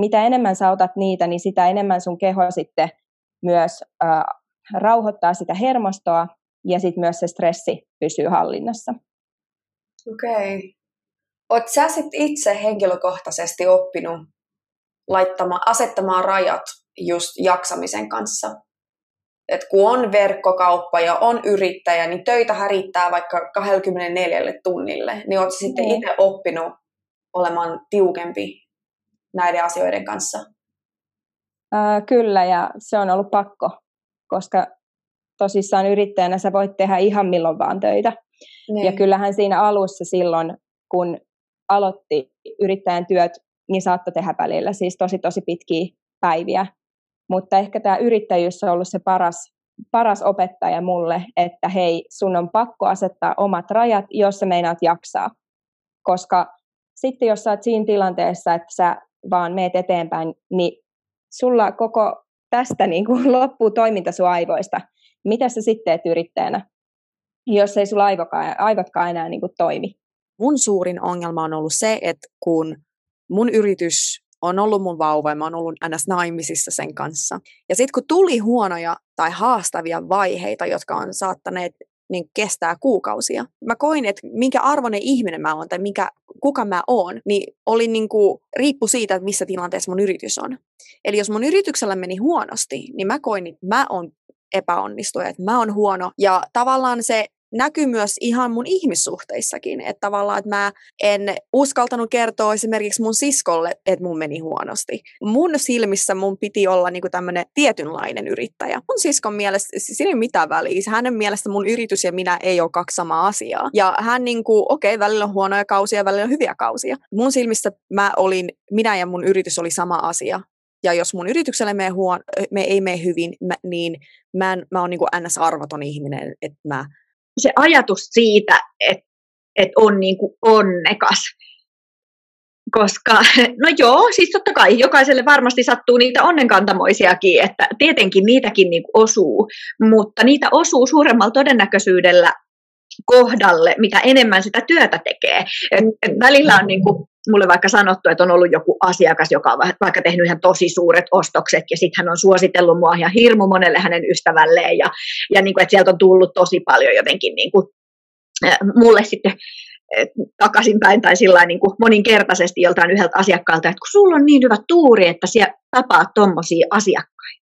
mitä 0.01 0.27
enemmän 0.27 0.57
sä 0.57 0.71
otat 0.71 0.97
niitä, 0.97 1.27
niin 1.27 1.41
sitä 1.41 1.69
enemmän 1.69 2.01
sun 2.01 2.19
keho 2.19 2.51
sitten 2.51 2.89
myös 3.43 3.85
äh, 4.05 4.25
rauhoittaa 4.75 5.35
sitä 5.35 5.55
hermostoa 5.55 6.27
ja 6.65 6.81
sitten 6.81 7.01
myös 7.01 7.21
se 7.21 7.27
stressi 7.27 7.83
pysyy 8.01 8.29
hallinnassa. 8.29 8.95
Okei. 10.13 10.57
Okay. 10.57 10.71
Oot 11.51 11.69
sä 11.69 11.89
sitten 11.89 12.21
itse 12.21 12.63
henkilökohtaisesti 12.63 13.67
oppinut 13.67 14.29
laittamaan, 15.09 15.61
asettamaan 15.67 16.25
rajat 16.25 16.63
just 16.99 17.31
jaksamisen 17.39 18.09
kanssa? 18.09 18.55
Että 19.51 19.67
kun 19.71 19.91
on 19.91 20.13
verkkokauppa 20.13 21.01
ja 21.01 21.15
on 21.15 21.41
yrittäjä, 21.45 22.07
niin 22.07 22.25
töitä 22.25 22.69
riittää 22.69 23.11
vaikka 23.11 23.51
24 23.55 24.41
tunnille, 24.65 25.23
niin 25.27 25.39
oletko 25.39 25.57
sitten 25.59 25.85
mm. 25.85 25.91
itse 25.91 26.15
oppinut 26.19 26.73
olemaan 27.33 27.81
tiukempi 27.91 28.63
näiden 29.35 29.65
asioiden 29.65 30.05
kanssa? 30.05 30.39
Äh, 31.75 32.03
kyllä, 32.07 32.45
ja 32.45 32.71
se 32.79 32.99
on 32.99 33.11
ollut 33.11 33.31
pakko, 33.31 33.71
koska 34.29 34.67
tosissaan 35.39 35.87
yrittäjänä 35.87 36.39
sä 36.39 36.53
voit 36.53 36.77
tehdä 36.77 36.97
ihan 36.97 37.27
milloin 37.27 37.59
vaan 37.59 37.81
töitä. 37.81 38.13
Niin. 38.69 38.87
Ja 38.87 38.93
kyllähän 38.93 39.35
siinä 39.35 39.63
alussa 39.63 40.05
silloin, 40.05 40.57
kun 40.91 41.19
aloitti 41.69 42.33
yrittäjän 42.61 43.07
työt, 43.07 43.33
niin 43.69 43.83
saattoi 43.83 44.13
tehdä 44.13 44.35
välillä 44.39 44.73
siis 44.73 44.97
tosi 44.99 45.19
tosi 45.19 45.41
pitkiä 45.47 45.87
päiviä. 46.21 46.67
Mutta 47.31 47.59
ehkä 47.59 47.81
tämä 47.81 47.97
yrittäjyys 47.97 48.65
on 48.65 48.71
ollut 48.71 48.89
se 48.89 48.99
paras, 48.99 49.53
paras 49.91 50.23
opettaja 50.23 50.81
mulle, 50.81 51.25
että 51.37 51.69
hei, 51.69 52.05
sun 52.11 52.37
on 52.37 52.51
pakko 52.51 52.87
asettaa 52.87 53.35
omat 53.37 53.71
rajat, 53.71 54.05
jos 54.11 54.39
sä 54.39 54.47
meinaat 54.47 54.79
jaksaa. 54.83 55.31
Koska 56.03 56.47
sitten 56.95 57.29
jos 57.29 57.45
sä 57.45 57.51
oot 57.51 57.63
siinä 57.63 57.85
tilanteessa, 57.85 58.55
että 58.55 58.75
sä 58.75 58.97
vaan 59.31 59.53
meet 59.53 59.77
eteenpäin, 59.77 60.35
niin 60.51 60.83
sulla 61.33 61.73
koko 61.73 62.23
tästä 62.51 62.87
niin 62.87 63.05
kuin 63.05 63.33
loppuu 63.41 63.71
toiminta 63.71 64.13
sun 64.13 64.29
aivoista. 64.29 64.81
Mitä 65.25 65.49
sä 65.49 65.61
sitten 65.61 65.85
teet 65.85 66.01
yrittäjänä, 66.07 66.67
jos 67.47 67.77
ei 67.77 67.87
sulla 67.87 68.05
aivotkaan, 68.05 68.61
aivotkaan 68.61 69.11
enää 69.11 69.29
niin 69.29 69.41
kuin 69.41 69.53
toimi? 69.59 69.95
Mun 70.39 70.59
suurin 70.59 71.03
ongelma 71.03 71.45
on 71.45 71.53
ollut 71.53 71.73
se, 71.75 71.99
että 72.03 72.29
kun 72.41 72.77
mun 73.31 73.49
yritys 73.49 74.21
on 74.43 74.59
ollut 74.59 74.83
mun 74.83 74.99
vauva 74.99 75.31
ja 75.31 75.35
mä 75.35 75.45
oon 75.45 75.55
ollut 75.55 75.75
ns. 75.89 76.09
naimisissa 76.09 76.71
sen 76.71 76.95
kanssa. 76.95 77.41
Ja 77.69 77.77
sitten 77.77 77.93
kun 77.95 78.07
tuli 78.09 78.39
huonoja 78.39 78.97
tai 79.17 79.31
haastavia 79.31 80.09
vaiheita, 80.09 80.67
jotka 80.67 80.97
on 80.97 81.15
saattaneet 81.15 81.73
niin 82.11 82.25
kestää 82.35 82.77
kuukausia. 82.81 83.45
Mä 83.65 83.77
koin, 83.77 84.05
että 84.05 84.21
minkä 84.33 84.61
arvoinen 84.61 85.01
ihminen 85.03 85.41
mä 85.41 85.55
oon 85.55 85.69
tai 85.69 85.79
minkä, 85.79 86.09
kuka 86.43 86.65
mä 86.65 86.83
oon, 86.87 87.21
niin 87.25 87.55
oli 87.67 87.89
niin 87.89 88.09
kuin, 88.09 88.39
riippu 88.57 88.87
siitä, 88.87 89.15
että 89.15 89.25
missä 89.25 89.47
tilanteessa 89.47 89.91
mun 89.91 90.01
yritys 90.01 90.39
on. 90.39 90.59
Eli 91.05 91.19
jos 91.19 91.31
mun 91.31 91.45
yrityksellä 91.45 91.97
meni 91.97 92.17
huonosti, 92.17 92.89
niin 92.95 93.07
mä 93.07 93.19
koin, 93.19 93.47
että 93.47 93.67
mä 93.67 93.87
oon 93.91 94.11
epäonnistuja, 94.55 95.29
että 95.29 95.43
mä 95.43 95.59
oon 95.59 95.75
huono. 95.75 96.13
Ja 96.19 96.43
tavallaan 96.53 97.03
se 97.03 97.27
näkyy 97.53 97.87
myös 97.87 98.17
ihan 98.21 98.51
mun 98.51 98.67
ihmissuhteissakin, 98.67 99.81
että 99.81 100.01
tavallaan, 100.01 100.39
että 100.39 100.49
mä 100.49 100.73
en 101.03 101.37
uskaltanut 101.53 102.11
kertoa 102.11 102.55
esimerkiksi 102.55 103.03
mun 103.03 103.15
siskolle, 103.15 103.71
että 103.87 104.05
mun 104.05 104.19
meni 104.19 104.39
huonosti. 104.39 105.01
Mun 105.23 105.51
silmissä 105.57 106.15
mun 106.15 106.39
piti 106.39 106.67
olla 106.67 106.91
niinku 106.91 107.09
tämmöinen 107.11 107.45
tietynlainen 107.55 108.29
yrittäjä. 108.29 108.83
Mun 108.89 108.99
siskon 108.99 109.35
mielestä, 109.35 109.69
siis 109.79 109.97
siinä 109.97 110.11
ei 110.11 110.15
mitään 110.15 110.49
väliä. 110.49 110.81
Hänen 110.89 111.15
mielestä 111.15 111.51
mun 111.51 111.69
yritys 111.69 112.05
ja 112.05 112.13
minä 112.13 112.39
ei 112.43 112.61
ole 112.61 112.71
kaksi 112.73 112.95
samaa 112.95 113.27
asiaa. 113.27 113.71
Ja 113.75 113.95
hän 113.99 114.25
niinku, 114.25 114.67
okei, 114.69 114.95
okay, 114.95 114.99
välillä 114.99 115.25
on 115.25 115.33
huonoja 115.33 115.65
kausia, 115.65 116.05
välillä 116.05 116.25
on 116.25 116.31
hyviä 116.31 116.55
kausia. 116.59 116.97
Mun 117.13 117.33
silmissä 117.33 117.73
mä 117.93 118.13
olin, 118.17 118.49
minä 118.71 118.97
ja 118.97 119.07
mun 119.07 119.25
yritys 119.25 119.59
oli 119.59 119.71
sama 119.71 119.97
asia. 119.97 120.41
Ja 120.85 120.93
jos 120.93 121.15
mun 121.15 121.29
yritykselle 121.29 121.75
me, 121.75 121.89
huon, 121.89 122.21
me 122.51 122.63
ei 122.63 122.81
mene 122.81 123.05
hyvin, 123.05 123.33
mä, 123.41 123.55
niin 123.63 123.97
mä, 124.37 124.53
en, 124.53 124.67
mä 124.71 124.81
oon 124.81 124.91
niin 124.91 125.01
ns-arvoton 125.21 125.83
ihminen, 125.83 126.35
että 126.43 126.59
mä 126.69 126.85
se 127.39 127.51
ajatus 127.57 128.09
siitä, 128.11 128.61
että, 128.89 129.05
että 129.57 129.73
on 129.77 130.01
niin 130.01 130.19
kuin 130.19 130.33
onnekas. 130.43 131.19
Koska, 132.73 133.13
no 133.65 133.69
joo, 133.79 134.09
siis 134.13 134.31
totta 134.31 134.53
kai 134.53 134.79
jokaiselle 134.79 135.25
varmasti 135.25 135.63
sattuu 135.63 135.97
niitä 135.97 136.23
onnenkantamoisiakin, 136.23 137.45
että 137.45 137.69
tietenkin 137.79 138.25
niitäkin 138.25 138.71
niin 138.71 138.83
kuin 138.83 139.03
osuu, 139.05 139.49
mutta 139.91 140.25
niitä 140.25 140.49
osuu 140.53 140.87
suuremmalla 140.87 141.31
todennäköisyydellä 141.31 142.33
kohdalle, 143.05 143.75
mitä 143.79 144.01
enemmän 144.05 144.43
sitä 144.43 144.61
työtä 144.67 145.01
tekee. 145.05 145.45
Et, 145.71 145.85
et 146.03 146.13
välillä 146.21 146.59
on 146.61 146.67
niin 146.67 146.83
kuin, 146.83 147.07
mulle 147.31 147.49
vaikka 147.49 147.69
sanottu, 147.69 148.09
että 148.11 148.25
on 148.25 148.31
ollut 148.31 148.53
joku 148.53 148.77
asiakas, 148.87 149.29
joka 149.31 149.53
on 149.53 149.59
vaikka 149.81 150.03
tehnyt 150.03 150.27
ihan 150.27 150.41
tosi 150.41 150.69
suuret 150.69 151.05
ostokset, 151.11 151.65
ja 151.71 151.77
sitten 151.77 152.05
hän 152.05 152.11
on 152.11 152.19
suositellut 152.19 152.79
mua 152.79 152.95
ihan 152.95 153.13
hirmu 153.13 153.47
monelle 153.47 153.79
hänen 153.79 154.03
ystävälleen, 154.11 154.79
ja, 154.79 154.87
ja 155.35 155.43
niin 155.43 155.55
kuin, 155.55 155.63
että 155.63 155.71
sieltä 155.71 155.91
on 155.91 155.99
tullut 155.99 156.31
tosi 156.35 156.61
paljon 156.61 156.95
jotenkin 156.95 157.35
niin 157.35 157.53
kuin, 157.53 157.67
mulle 158.75 159.05
sitten 159.05 159.33
takaisinpäin 160.43 161.01
tai 161.01 161.17
sillä 161.17 161.47
niin 161.47 161.61
kuin 161.61 161.77
moninkertaisesti 161.81 162.61
joltain 162.61 162.91
yhdeltä 162.91 163.19
asiakkaalta, 163.19 163.69
että 163.69 163.81
kun 163.81 163.91
sulla 163.93 164.17
on 164.17 164.27
niin 164.27 164.43
hyvä 164.45 164.57
tuuri, 164.69 165.07
että 165.07 165.27
siellä 165.27 165.55
tapaat 165.71 166.09
tuommoisia 166.15 166.67
asiakkaita. 166.71 167.40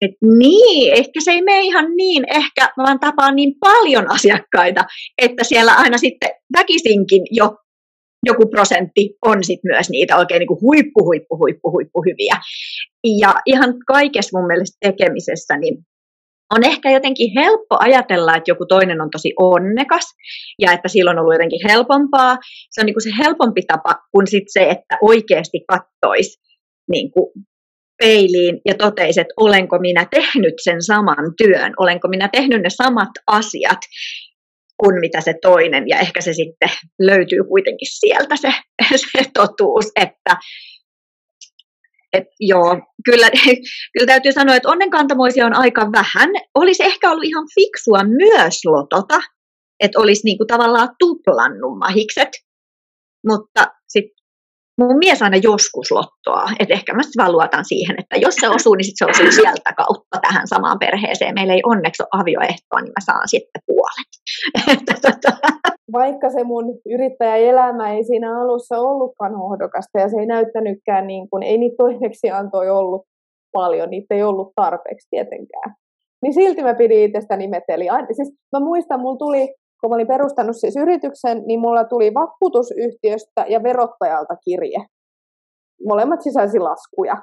Et 0.00 0.10
niin, 0.38 0.92
ehkä 0.92 1.20
se 1.24 1.30
ei 1.30 1.42
mene 1.42 1.60
ihan 1.60 1.96
niin, 1.96 2.24
ehkä 2.30 2.72
vaan 2.76 3.00
tapaa 3.00 3.32
niin 3.32 3.54
paljon 3.60 4.10
asiakkaita, 4.10 4.84
että 5.22 5.44
siellä 5.44 5.72
aina 5.72 5.98
sitten 5.98 6.30
väkisinkin 6.58 7.22
jo 7.30 7.56
joku 8.26 8.46
prosentti 8.46 9.16
on 9.24 9.44
sitten 9.44 9.72
myös 9.72 9.90
niitä 9.90 10.16
oikein 10.16 10.38
niin 10.38 10.48
kuin 10.48 10.60
huippu, 10.60 11.04
huippu, 11.04 11.38
huippu, 11.38 11.70
huippu 11.70 12.02
hyviä. 12.02 12.36
Ja 13.20 13.34
ihan 13.46 13.74
kaikessa 13.86 14.38
mun 14.38 14.46
mielestä 14.46 14.76
tekemisessä, 14.80 15.56
niin 15.56 15.78
on 16.54 16.64
ehkä 16.64 16.90
jotenkin 16.90 17.32
helppo 17.40 17.76
ajatella, 17.80 18.36
että 18.36 18.50
joku 18.50 18.66
toinen 18.66 19.00
on 19.00 19.10
tosi 19.10 19.32
onnekas 19.38 20.04
ja 20.58 20.72
että 20.72 20.88
silloin 20.88 21.18
on 21.18 21.22
ollut 21.22 21.34
jotenkin 21.34 21.68
helpompaa. 21.68 22.38
Se 22.70 22.80
on 22.80 22.86
niin 22.86 22.94
kuin 22.94 23.02
se 23.02 23.10
helpompi 23.24 23.62
tapa 23.62 23.94
kuin 24.12 24.26
sit 24.26 24.44
se, 24.46 24.60
että 24.70 24.98
oikeasti 25.02 25.60
kattoisi 25.68 26.40
niin 26.90 27.12
kuin 27.12 27.32
peiliin 28.00 28.60
ja 28.64 28.74
toteisi, 28.74 29.20
että 29.20 29.34
olenko 29.36 29.78
minä 29.78 30.06
tehnyt 30.10 30.54
sen 30.62 30.82
saman 30.82 31.32
työn, 31.36 31.72
olenko 31.76 32.08
minä 32.08 32.28
tehnyt 32.28 32.62
ne 32.62 32.70
samat 32.70 33.10
asiat 33.26 33.78
kuin 34.76 35.00
mitä 35.00 35.20
se 35.20 35.34
toinen. 35.42 35.84
Ja 35.88 35.98
ehkä 35.98 36.20
se 36.20 36.32
sitten 36.32 36.70
löytyy 36.98 37.44
kuitenkin 37.48 37.88
sieltä 37.90 38.36
se, 38.36 38.52
se 39.12 39.22
totuus, 39.34 39.86
että 39.96 40.36
et 42.12 42.24
joo, 42.40 42.80
kyllä, 43.04 43.30
kyllä 43.92 44.06
täytyy 44.06 44.32
sanoa, 44.32 44.54
että 44.54 44.68
onnenkantamoisia 44.68 45.46
on 45.46 45.54
aika 45.54 45.80
vähän. 45.92 46.30
Olisi 46.54 46.82
ehkä 46.82 47.10
ollut 47.10 47.24
ihan 47.24 47.46
fiksua 47.54 48.04
myös 48.04 48.64
lotota, 48.64 49.20
että 49.80 50.00
olisi 50.00 50.24
niinku 50.24 50.44
tavallaan 50.46 50.88
tuplannut 50.98 51.78
mahikset. 51.78 52.28
Mutta 53.26 53.66
sitten 53.88 54.19
mun 54.80 54.98
mies 54.98 55.22
aina 55.22 55.36
joskus 55.36 55.90
lottoa, 55.90 56.44
että 56.60 56.74
ehkä 56.74 56.94
mä 56.94 57.02
vaan 57.18 57.32
luotan 57.32 57.64
siihen, 57.64 57.96
että 58.00 58.16
jos 58.16 58.34
se 58.34 58.48
osuu, 58.48 58.74
niin 58.74 58.84
sit 58.84 58.98
se 58.98 59.04
osuu 59.04 59.32
sieltä 59.32 59.72
kautta 59.76 60.16
tähän 60.22 60.46
samaan 60.48 60.78
perheeseen. 60.78 61.34
Meillä 61.34 61.54
ei 61.54 61.62
onneksi 61.64 62.02
ole 62.02 62.20
avioehtoa, 62.20 62.80
niin 62.80 62.96
mä 62.98 63.02
saan 63.04 63.28
sitten 63.28 63.62
puolet. 63.66 64.10
Vaikka 66.00 66.30
se 66.30 66.44
mun 66.44 66.64
yrittäjäelämä 66.94 67.92
ei 67.92 68.04
siinä 68.04 68.40
alussa 68.42 68.78
ollutkaan 68.78 69.34
hohdokasta 69.34 69.98
ja 70.00 70.08
se 70.08 70.16
ei 70.20 70.26
näyttänytkään 70.26 71.06
niin 71.06 71.30
kuin, 71.30 71.42
ei 71.42 71.58
niitä 71.58 71.76
toimeksiantoja 71.78 72.74
ollut 72.74 73.02
paljon, 73.52 73.90
niitä 73.90 74.14
ei 74.14 74.22
ollut 74.22 74.52
tarpeeksi 74.56 75.08
tietenkään. 75.10 75.74
Niin 76.22 76.34
silti 76.34 76.62
mä 76.62 76.74
pidin 76.74 77.04
itsestäni 77.04 77.48
meteli. 77.48 77.86
Siis 78.12 78.32
mä 78.52 78.60
muistan, 78.60 79.00
mulla 79.00 79.16
tuli 79.16 79.54
kun 79.80 79.90
mä 79.90 79.94
olin 79.94 80.06
perustanut 80.06 80.56
siis 80.56 80.76
yrityksen, 80.76 81.42
niin 81.46 81.60
mulla 81.60 81.84
tuli 81.84 82.14
vakuutusyhtiöstä 82.14 83.44
ja 83.48 83.62
verottajalta 83.62 84.34
kirje. 84.44 84.86
Molemmat 85.88 86.22
sisälsi 86.22 86.58
laskuja. 86.58 87.16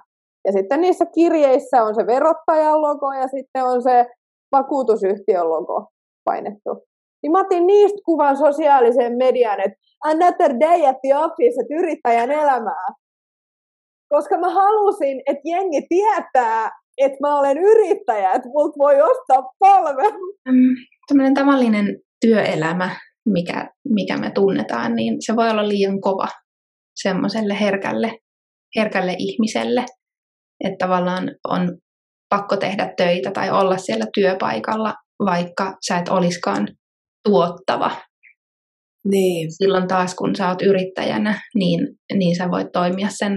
Ja 0.45 0.51
sitten 0.51 0.81
niissä 0.81 1.05
kirjeissä 1.05 1.83
on 1.83 1.95
se 1.95 2.07
verottajan 2.07 2.81
logo 2.81 3.11
ja 3.11 3.27
sitten 3.27 3.63
on 3.63 3.81
se 3.81 4.05
vakuutusyhtiön 4.51 5.49
logo 5.49 5.87
painettu. 6.25 6.71
Niin 7.23 7.31
mä 7.31 7.39
otin 7.39 7.67
niistä 7.67 7.97
kuvan 8.05 8.37
sosiaalisen 8.37 9.17
median, 9.17 9.59
että 9.59 9.77
another 10.03 10.51
day 10.59 10.85
at 10.89 10.97
the 11.01 11.17
office, 11.17 11.61
että 11.61 11.75
yrittäjän 11.79 12.31
elämää. 12.31 12.87
Koska 14.09 14.37
mä 14.37 14.49
halusin, 14.49 15.21
että 15.25 15.41
jengi 15.45 15.81
tietää, 15.89 16.71
että 16.97 17.17
mä 17.21 17.39
olen 17.39 17.57
yrittäjä, 17.57 18.31
että 18.31 18.49
multa 18.49 18.77
voi 18.77 19.01
ostaa 19.01 19.51
palvelu. 19.59 20.37
Mm, 20.45 20.75
tämmöinen 21.07 21.33
tavallinen 21.33 21.85
työelämä, 22.25 22.99
mikä, 23.29 23.69
mikä 23.89 24.17
me 24.17 24.31
tunnetaan, 24.31 24.95
niin 24.95 25.15
se 25.19 25.35
voi 25.35 25.49
olla 25.49 25.67
liian 25.67 26.01
kova 26.01 26.27
semmoiselle 27.01 27.59
herkälle, 27.59 28.11
herkälle 28.75 29.15
ihmiselle, 29.17 29.85
että 30.63 30.85
tavallaan 30.85 31.31
on 31.47 31.77
pakko 32.29 32.57
tehdä 32.57 32.93
töitä 32.97 33.31
tai 33.31 33.49
olla 33.51 33.77
siellä 33.77 34.05
työpaikalla, 34.13 34.93
vaikka 35.25 35.77
sä 35.87 35.97
et 35.97 36.09
oliskaan 36.09 36.67
tuottava. 37.23 37.91
Niin. 39.11 39.51
Silloin 39.51 39.87
taas, 39.87 40.15
kun 40.15 40.35
sä 40.35 40.49
oot 40.49 40.61
yrittäjänä, 40.61 41.41
niin, 41.55 41.79
niin 42.13 42.35
sä 42.35 42.51
voit 42.51 42.71
toimia 42.73 43.07
sen 43.11 43.31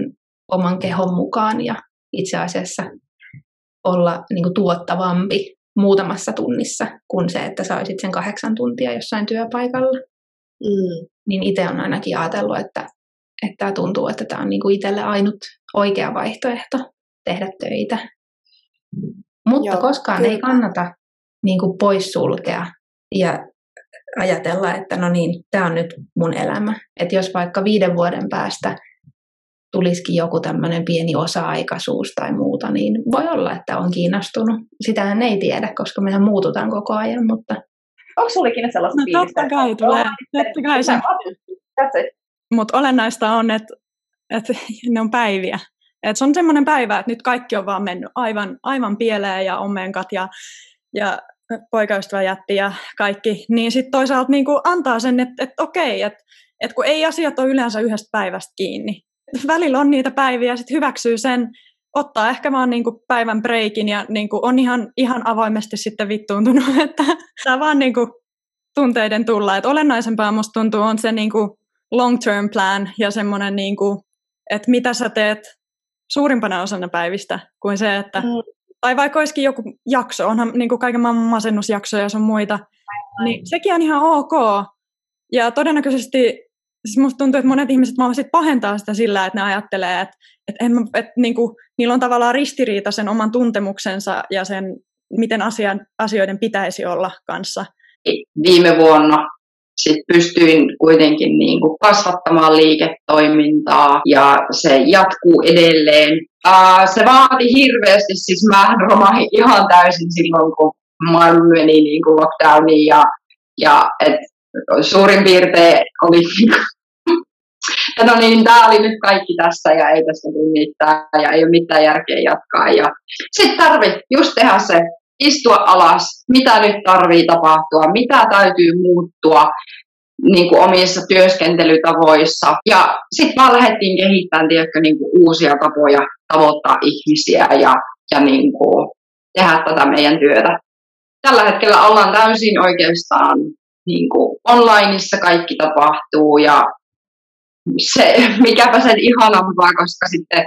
oman 0.51 0.79
kehon 0.79 1.15
mukaan 1.15 1.65
ja 1.65 1.75
itse 2.13 2.37
asiassa 2.37 2.83
olla 3.83 4.23
niin 4.33 4.43
kuin, 4.43 4.53
tuottavampi 4.53 5.53
muutamassa 5.75 6.33
tunnissa 6.33 6.87
kuin 7.07 7.29
se, 7.29 7.45
että 7.45 7.63
sä 7.63 7.77
olisit 7.77 7.99
sen 8.01 8.11
kahdeksan 8.11 8.55
tuntia 8.55 8.93
jossain 8.93 9.25
työpaikalla. 9.25 9.99
Mm. 10.63 11.07
Niin 11.27 11.43
itse 11.43 11.67
on 11.69 11.79
ainakin 11.79 12.17
ajatellut, 12.17 12.59
että, 12.59 12.87
että 13.41 13.55
tämä 13.57 13.71
tuntuu, 13.71 14.07
että 14.07 14.25
tämä 14.25 14.41
on 14.41 14.49
niinku 14.49 14.69
itselle 14.69 15.03
ainut 15.03 15.35
oikea 15.73 16.13
vaihtoehto 16.13 16.77
tehdä 17.25 17.49
töitä. 17.59 17.97
Mutta 19.49 19.69
Joo, 19.69 19.81
koskaan 19.81 20.17
kyllä. 20.17 20.31
ei 20.31 20.39
kannata 20.39 20.93
niinku 21.43 21.77
poissulkea 21.77 22.65
ja 23.15 23.39
ajatella, 24.19 24.73
että 24.75 24.97
no 24.97 25.09
niin, 25.09 25.43
tämä 25.51 25.65
on 25.65 25.75
nyt 25.75 25.95
mun 26.15 26.33
elämä. 26.33 26.79
Että 26.99 27.15
jos 27.15 27.33
vaikka 27.33 27.63
viiden 27.63 27.95
vuoden 27.95 28.29
päästä 28.29 28.75
tulisikin 29.71 30.15
joku 30.15 30.39
tämmöinen 30.39 30.85
pieni 30.85 31.15
osa-aikaisuus 31.15 32.13
tai 32.15 32.33
muuta, 32.33 32.71
niin 32.71 33.03
voi 33.11 33.27
olla, 33.27 33.55
että 33.55 33.77
on 33.77 33.91
kiinnostunut. 33.91 34.59
Sitähän 34.81 35.21
ei 35.21 35.39
tiedä, 35.39 35.73
koska 35.75 36.01
mehän 36.01 36.23
muututaan 36.23 36.69
koko 36.69 36.93
ajan, 36.93 37.25
mutta... 37.27 37.55
Onko 38.17 38.29
sullekin 38.29 38.71
sellaista 38.71 39.01
no, 39.01 39.05
fiilistä? 39.05 39.41
totta 39.41 39.55
kai 39.55 39.75
tulee. 39.75 40.03
Totta 40.03 40.61
kai 40.63 40.83
se. 40.83 41.01
Mutta 42.53 42.77
olennaista 42.77 43.31
on, 43.31 43.51
että, 43.51 43.73
että 44.29 44.53
ne 44.93 45.01
on 45.01 45.11
päiviä. 45.11 45.59
Et 46.03 46.17
se 46.17 46.23
on 46.23 46.33
semmoinen 46.33 46.65
päivä, 46.65 46.99
että 46.99 47.11
nyt 47.11 47.21
kaikki 47.21 47.55
on 47.55 47.65
vaan 47.65 47.83
mennyt 47.83 48.11
aivan, 48.15 48.59
aivan 48.63 48.97
pieleen 48.97 49.45
ja 49.45 49.57
omenkat 49.57 50.07
ja, 50.11 50.27
ja 50.95 51.19
poikaystävä 51.71 52.21
jätti 52.21 52.55
ja 52.55 52.73
kaikki, 52.97 53.45
niin 53.49 53.71
sitten 53.71 53.91
toisaalta 53.91 54.31
niin 54.31 54.45
antaa 54.63 54.99
sen, 54.99 55.19
että, 55.19 55.43
että 55.43 55.63
okei, 55.63 56.01
että, 56.01 56.23
että 56.61 56.75
kun 56.75 56.85
ei 56.85 57.05
asiat 57.05 57.39
ole 57.39 57.49
yleensä 57.49 57.79
yhdestä 57.79 58.09
päivästä 58.11 58.53
kiinni, 58.55 59.01
välillä 59.47 59.79
on 59.79 59.91
niitä 59.91 60.11
päiviä 60.11 60.55
sitten 60.55 60.75
hyväksyy 60.75 61.17
sen, 61.17 61.49
ottaa 61.95 62.29
ehkä 62.29 62.51
vaan 62.51 62.69
niinku 62.69 63.03
päivän 63.07 63.41
breikin 63.41 63.89
ja 63.89 64.05
niinku 64.09 64.39
on 64.41 64.59
ihan, 64.59 64.91
ihan 64.97 65.27
avoimesti 65.27 65.77
sitten 65.77 66.07
vittuuntunut, 66.07 66.63
että 66.85 67.03
saa 67.43 67.59
vaan 67.59 67.79
niinku 67.79 68.21
tunteiden 68.75 69.25
tulla. 69.25 69.57
Et 69.57 69.65
olennaisempaa 69.65 70.31
musta 70.31 70.59
tuntuu 70.59 70.81
on 70.81 70.97
se 70.97 71.11
niinku 71.11 71.57
long 71.91 72.19
term 72.23 72.49
plan 72.49 72.89
ja 72.97 73.11
semmoinen, 73.11 73.55
niinku, 73.55 74.03
että 74.49 74.71
mitä 74.71 74.93
sä 74.93 75.09
teet 75.09 75.39
suurimpana 76.11 76.61
osana 76.61 76.87
päivistä 76.87 77.39
kuin 77.59 77.77
se, 77.77 77.97
että 77.97 78.19
mm. 78.19 78.27
tai 78.81 78.95
vaikka 78.95 79.19
olisikin 79.19 79.43
joku 79.43 79.63
jakso, 79.89 80.27
onhan 80.27 80.51
niinku 80.55 80.77
kaiken 80.77 81.01
maailman 81.01 81.25
masennusjaksoja 81.25 82.03
ja 82.03 82.09
sun 82.09 82.21
muita, 82.21 82.53
Aivan. 82.53 83.25
niin 83.25 83.47
sekin 83.47 83.73
on 83.73 83.81
ihan 83.81 84.01
ok. 84.01 84.31
Ja 85.31 85.51
todennäköisesti 85.51 86.50
siis 86.85 86.97
musta 86.97 87.17
tuntuu, 87.17 87.39
että 87.39 87.47
monet 87.47 87.69
ihmiset 87.69 87.97
vaan 87.97 88.15
sit 88.15 88.27
pahentaa 88.31 88.77
sitä 88.77 88.93
sillä, 88.93 89.25
että 89.25 89.39
ne 89.39 89.45
ajattelee, 89.45 90.01
että, 90.01 90.17
että, 90.47 90.65
en, 90.65 90.71
että 90.93 91.11
niin 91.17 91.35
kuin, 91.35 91.55
niillä 91.77 91.93
on 91.93 91.99
tavallaan 91.99 92.35
ristiriita 92.35 92.91
sen 92.91 93.09
oman 93.09 93.31
tuntemuksensa 93.31 94.23
ja 94.31 94.45
sen, 94.45 94.63
miten 95.17 95.41
asian, 95.41 95.79
asioiden 95.99 96.39
pitäisi 96.39 96.85
olla 96.85 97.11
kanssa. 97.27 97.65
Viime 98.43 98.77
vuonna 98.77 99.27
sit 99.81 99.97
pystyin 100.13 100.77
kuitenkin 100.79 101.37
niin 101.37 101.61
kuin 101.61 101.77
kasvattamaan 101.81 102.57
liiketoimintaa 102.57 104.01
ja 104.05 104.37
se 104.51 104.83
jatkuu 104.85 105.41
edelleen. 105.45 106.19
Uh, 106.47 106.93
se 106.93 107.05
vaati 107.05 107.45
hirveästi, 107.55 108.13
siis 108.15 108.45
mä 108.49 108.75
romahin 108.89 109.27
ihan 109.31 109.67
täysin 109.67 110.11
silloin, 110.11 110.53
kun 110.57 110.71
maailma 111.11 111.45
meni 111.53 111.73
niin 111.73 112.01
kuin 112.03 112.15
lockdowniin 112.15 112.85
ja, 112.85 113.03
ja 113.57 113.89
et 114.05 114.19
suurin 114.81 115.23
piirtein 115.23 115.77
oli 116.03 116.21
no 118.05 118.15
niin, 118.19 118.43
tämä 118.43 118.67
oli 118.67 118.79
nyt 118.79 118.97
kaikki 119.01 119.33
tässä 119.41 119.69
ja 119.71 119.89
ei 119.89 120.03
tästä 120.05 120.29
tule 120.33 120.51
mitään 120.51 121.23
ja 121.23 121.29
ei 121.31 121.43
ole 121.43 121.49
mitään 121.49 121.83
järkeä 121.83 122.19
jatkaa. 122.19 122.69
Ja 122.69 122.85
sitten 123.31 123.57
tarvii 123.57 123.99
just 124.11 124.31
tehdä 124.35 124.59
se, 124.59 124.81
istua 125.19 125.55
alas, 125.55 126.23
mitä 126.29 126.59
nyt 126.59 126.75
tarvii 126.85 127.25
tapahtua, 127.25 127.91
mitä 127.93 128.25
täytyy 128.31 128.71
muuttua 128.81 129.51
niin 130.23 130.49
kuin 130.49 130.61
omissa 130.61 131.01
työskentelytavoissa. 131.09 132.55
Ja 132.69 132.97
sitten 133.11 133.43
vaan 133.43 133.53
lähdettiin 133.53 133.97
kehittämään 133.97 134.49
tiedätkö, 134.49 134.79
niin 134.81 134.97
kuin 134.97 135.11
uusia 135.19 135.55
tapoja 135.61 135.99
tavoittaa 136.33 136.77
ihmisiä 136.81 137.47
ja, 137.59 137.73
ja 138.11 138.19
niin 138.19 138.53
kuin 138.53 138.89
tehdä 139.37 139.63
tätä 139.65 139.85
meidän 139.85 140.19
työtä. 140.19 140.57
Tällä 141.21 141.43
hetkellä 141.43 141.87
ollaan 141.87 142.13
täysin 142.13 142.59
oikeastaan 142.59 143.37
niin 143.87 144.09
kuin 144.09 144.39
onlineissa 144.47 145.17
kaikki 145.17 145.55
tapahtuu 145.55 146.37
ja 146.37 146.63
se, 147.93 148.15
mikäpä 148.49 148.79
sen 148.79 148.99
ihanampaa, 148.99 149.71
koska 149.77 150.07
sitten 150.11 150.45